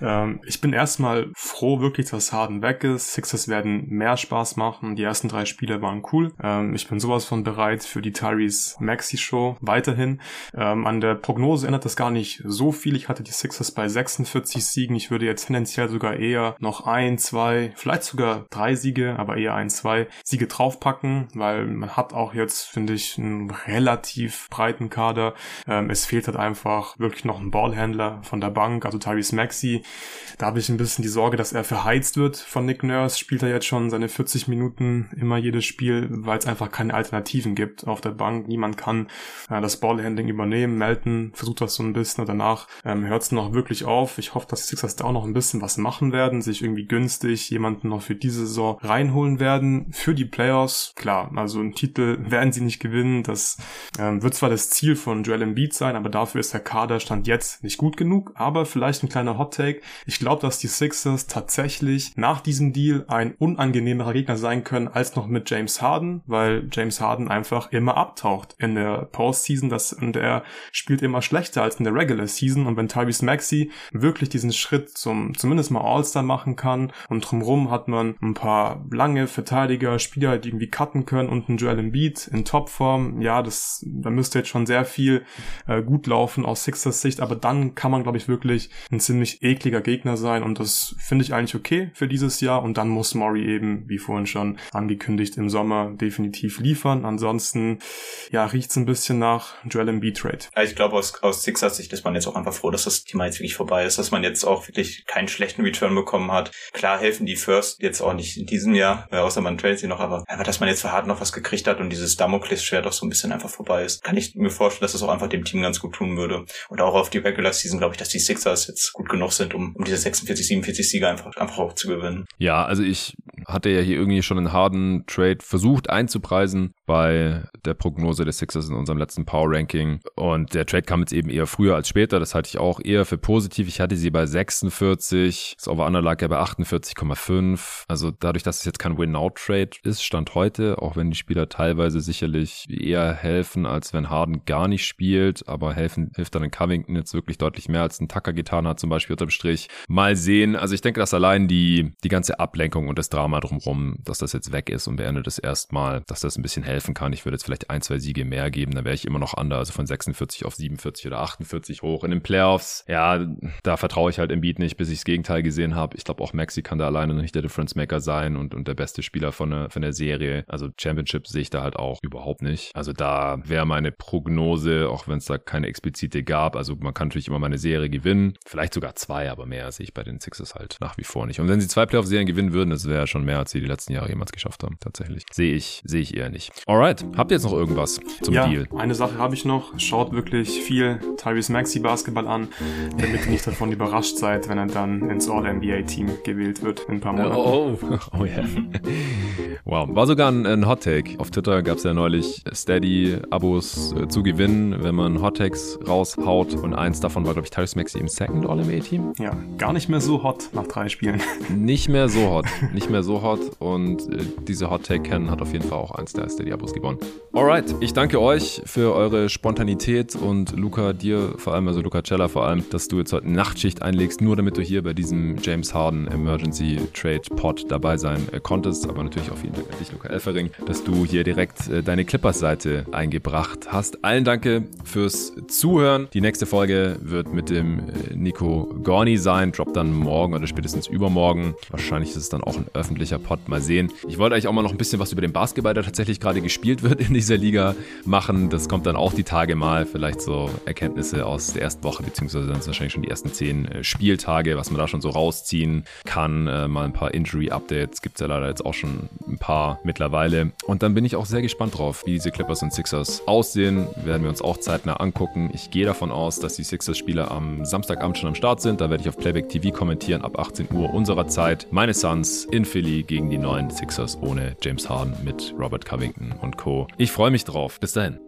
[0.00, 3.12] Ähm, ich bin erstmal froh wirklich, dass Harden weg ist.
[3.12, 4.96] Sixers werden mehr Spaß machen.
[4.96, 6.32] Die ersten drei Spiele waren cool.
[6.42, 10.20] Ähm, ich bin sowas von bereit für die Tyrese Maxi Show weiterhin.
[10.54, 12.96] Ähm, an der Prognose ändert das gar nicht so viel.
[12.96, 14.96] Ich hatte die Sixers bei 46 Siegen.
[14.96, 19.54] Ich würde jetzt tendenziell sogar eher noch ein, zwei, vielleicht sogar drei Siege, aber eher
[19.54, 25.34] ein, zwei Siege draufpacken, weil man hat auch jetzt, finde ich, einen relativ breiten Kader.
[25.66, 29.82] Ähm, es fehlt halt einfach wirklich noch ein Ballhändler von der Bank, also Tyrese Maxi.
[30.38, 33.18] Da habe ich ein bisschen die Sorge, dass er verheizt wird von Nick Nurse.
[33.18, 37.56] Spielt er jetzt schon seine 40 Minuten immer jedes Spiel, weil es einfach keine Alternativen
[37.56, 38.46] gibt auf der Bank.
[38.46, 39.08] Niemand kann
[39.50, 40.78] äh, das Ballhandling übernehmen.
[40.78, 44.18] Melton versucht das so ein bisschen und danach ähm, hört es noch wirklich auf.
[44.18, 46.86] Ich hoffe, dass die Sixers da auch noch ein bisschen was machen werden, sich irgendwie
[46.86, 49.88] günstig jemanden noch für diese Saison reinholen werden.
[49.90, 53.24] Für die Playoffs, klar, also einen Titel werden sie nicht gewinnen.
[53.24, 53.56] Das
[53.98, 57.64] ähm, wird zwar das Ziel von Joel Embiid sein, aber dafür ist der Kaderstand jetzt
[57.64, 58.30] nicht gut genug.
[58.36, 59.80] Aber vielleicht ein kleiner Hot Take.
[60.06, 61.71] Ich glaube, dass die Sixers tatsächlich
[62.16, 67.00] nach diesem Deal ein unangenehmerer Gegner sein können als noch mit James Harden, weil James
[67.00, 69.68] Harden einfach immer abtaucht in der Postseason.
[69.68, 70.42] Das, und er
[70.72, 72.66] spielt immer schlechter als in der Regular Season.
[72.66, 77.70] Und wenn Tyrese Maxey wirklich diesen Schritt zum zumindest mal All-Star machen kann und drumherum
[77.70, 82.28] hat man ein paar lange Verteidiger, Spieler, die irgendwie cutten können und ein Joel Embiid
[82.28, 83.20] in Topform.
[83.20, 85.24] Ja, das, da müsste jetzt schon sehr viel
[85.66, 89.42] äh, gut laufen aus Sixers Sicht, aber dann kann man, glaube ich, wirklich ein ziemlich
[89.42, 93.14] ekliger Gegner sein und das finde ich eigentlich okay für dieses Jahr und dann muss
[93.14, 97.04] Murray eben, wie vorhin schon angekündigt, im Sommer definitiv liefern.
[97.04, 97.78] Ansonsten,
[98.30, 100.38] ja, riecht's ein bisschen nach Joel Embiid Trade.
[100.62, 103.26] Ich glaube, aus, aus Sixers Sicht ist man jetzt auch einfach froh, dass das Thema
[103.26, 106.50] jetzt wirklich vorbei ist, dass man jetzt auch wirklich keinen schlechten Return bekommen hat.
[106.72, 110.00] Klar helfen die First jetzt auch nicht in diesem Jahr, außer man tradet sie noch,
[110.00, 112.92] aber einfach, dass man jetzt für Hart noch was gekriegt hat und dieses Damoklesschwert auch
[112.92, 115.44] so ein bisschen einfach vorbei ist, kann ich mir vorstellen, dass das auch einfach dem
[115.44, 116.44] Team ganz gut tun würde.
[116.68, 119.54] Und auch auf die Regular Season glaube ich, dass die Sixers jetzt gut genug sind,
[119.54, 122.24] um, um diese 46, 47 Sieger einfach, einfach auch zu gewinnen.
[122.38, 123.14] Ja, also ich
[123.46, 128.68] hatte ja hier irgendwie schon einen harten Trade versucht einzupreisen bei der Prognose des Sixers
[128.68, 130.00] in unserem letzten Power Ranking.
[130.14, 132.20] Und der Trade kam jetzt eben eher früher als später.
[132.20, 133.68] Das halte ich auch eher für positiv.
[133.68, 135.54] Ich hatte sie bei 46.
[135.56, 137.84] Das Over-Under lag ja bei 48,5.
[137.88, 142.00] Also dadurch, dass es jetzt kein Win-Now-Trade ist, stand heute, auch wenn die Spieler teilweise
[142.00, 145.48] sicherlich eher helfen, als wenn Harden gar nicht spielt.
[145.48, 148.78] Aber helfen hilft dann in Covington jetzt wirklich deutlich mehr, als ein Tucker getan hat,
[148.80, 149.68] zum Beispiel unterm Strich.
[149.88, 150.56] Mal sehen.
[150.56, 154.32] Also ich denke, dass allein die, die ganze Ablenkung und das Drama drumherum, dass das
[154.32, 157.12] jetzt weg ist und beendet es erstmal, dass das ein bisschen helfen kann.
[157.12, 159.58] Ich würde jetzt vielleicht ein, zwei Siege mehr geben, dann wäre ich immer noch under,
[159.58, 162.04] also von 46 auf 47 oder 48 hoch.
[162.04, 163.26] In den Playoffs, ja,
[163.62, 165.96] da vertraue ich halt im Beat nicht, bis ich das Gegenteil gesehen habe.
[165.96, 168.68] Ich glaube auch Maxi kann da alleine noch nicht der Difference Maker sein und, und
[168.68, 170.44] der beste Spieler von der, von der Serie.
[170.48, 172.74] Also Championship sehe ich da halt auch überhaupt nicht.
[172.74, 177.08] Also da wäre meine Prognose, auch wenn es da keine explizite gab, also man kann
[177.08, 180.20] natürlich immer mal eine Serie gewinnen, vielleicht sogar zwei, aber mehr sehe ich bei den
[180.20, 181.40] Sixers halt nach wie vor nicht.
[181.40, 183.92] Und wenn sie zwei Playoff-Serien gewinnen würden, das wäre schon mehr, als sie die letzten
[183.92, 185.24] Jahre jemals geschafft haben, tatsächlich.
[185.32, 186.52] Sehe ich, sehe ich eher nicht.
[186.66, 188.66] Alright, habt ihr jetzt noch irgendwas zum ja, Deal?
[188.76, 189.78] eine Sache habe ich noch.
[189.78, 192.48] Schaut wirklich viel Tyrese Maxi Basketball an,
[192.98, 197.00] damit ihr nicht davon überrascht seid, wenn er dann ins All-NBA-Team gewählt wird in ein
[197.00, 197.36] paar Monaten.
[197.36, 198.44] Oh, oh, oh yeah.
[199.64, 201.18] Wow, war sogar ein, ein Hot Take.
[201.18, 206.54] Auf Twitter gab es ja neulich Steady-Abos äh, zu gewinnen, wenn man Hot Takes raushaut.
[206.54, 209.12] Und eins davon war, glaube ich, Tyrese Maxi im Second All-NBA-Team.
[209.18, 211.11] Ja, gar nicht mehr so hot nach drei Spielen.
[211.54, 212.46] Nicht mehr so hot.
[212.72, 213.40] Nicht mehr so hot.
[213.58, 216.98] Und äh, diese Hot Take Ken hat auf jeden Fall auch eins der Steady-Abos gewonnen.
[217.32, 222.28] Alright, ich danke euch für eure Spontanität und Luca, dir vor allem, also Luca Cella
[222.28, 225.72] vor allem, dass du jetzt heute Nachtschicht einlegst, nur damit du hier bei diesem James
[225.72, 228.88] Harden Emergency Trade Pod dabei sein äh, konntest.
[228.88, 232.04] Aber natürlich auch vielen Dank an dich, Luca Elfering, dass du hier direkt äh, deine
[232.04, 234.04] Clippers-Seite eingebracht hast.
[234.04, 236.08] Allen danke fürs Zuhören.
[236.12, 237.82] Die nächste Folge wird mit dem
[238.14, 241.54] Nico Gorni sein, droppt dann morgen oder spätestens übermorgen.
[241.70, 243.40] Wahrscheinlich ist es dann auch ein öffentlicher Pod.
[243.48, 243.90] Mal sehen.
[244.06, 246.40] Ich wollte eigentlich auch mal noch ein bisschen was über den Basketball, der tatsächlich gerade
[246.40, 247.74] gespielt wird in dieser Liga,
[248.04, 248.50] machen.
[248.50, 249.84] Das kommt dann auch die Tage mal.
[249.84, 253.32] Vielleicht so Erkenntnisse aus der ersten Woche, beziehungsweise dann sind es wahrscheinlich schon die ersten
[253.32, 256.44] zehn Spieltage, was man da schon so rausziehen kann.
[256.44, 260.52] mal ein paar Injury-Updates gibt es ja leider jetzt auch schon ein paar mittlerweile.
[260.66, 263.88] Und dann bin ich auch sehr gespannt drauf, wie diese Clippers und Sixers aussehen.
[264.04, 265.50] Werden wir uns auch zeitnah angucken.
[265.52, 268.80] Ich gehe davon aus, dass die Sixers-Spieler am Samstagabend schon am Start sind.
[268.80, 271.66] Da werde ich auf Playback TV kommentieren ab 18 Uhr unserer Zeit.
[271.70, 276.56] Meine Suns in Philly gegen die neuen Sixers ohne James Harden mit Robert Covington und
[276.56, 276.86] Co.
[276.98, 277.80] Ich freue mich drauf.
[277.80, 278.18] Bis dahin.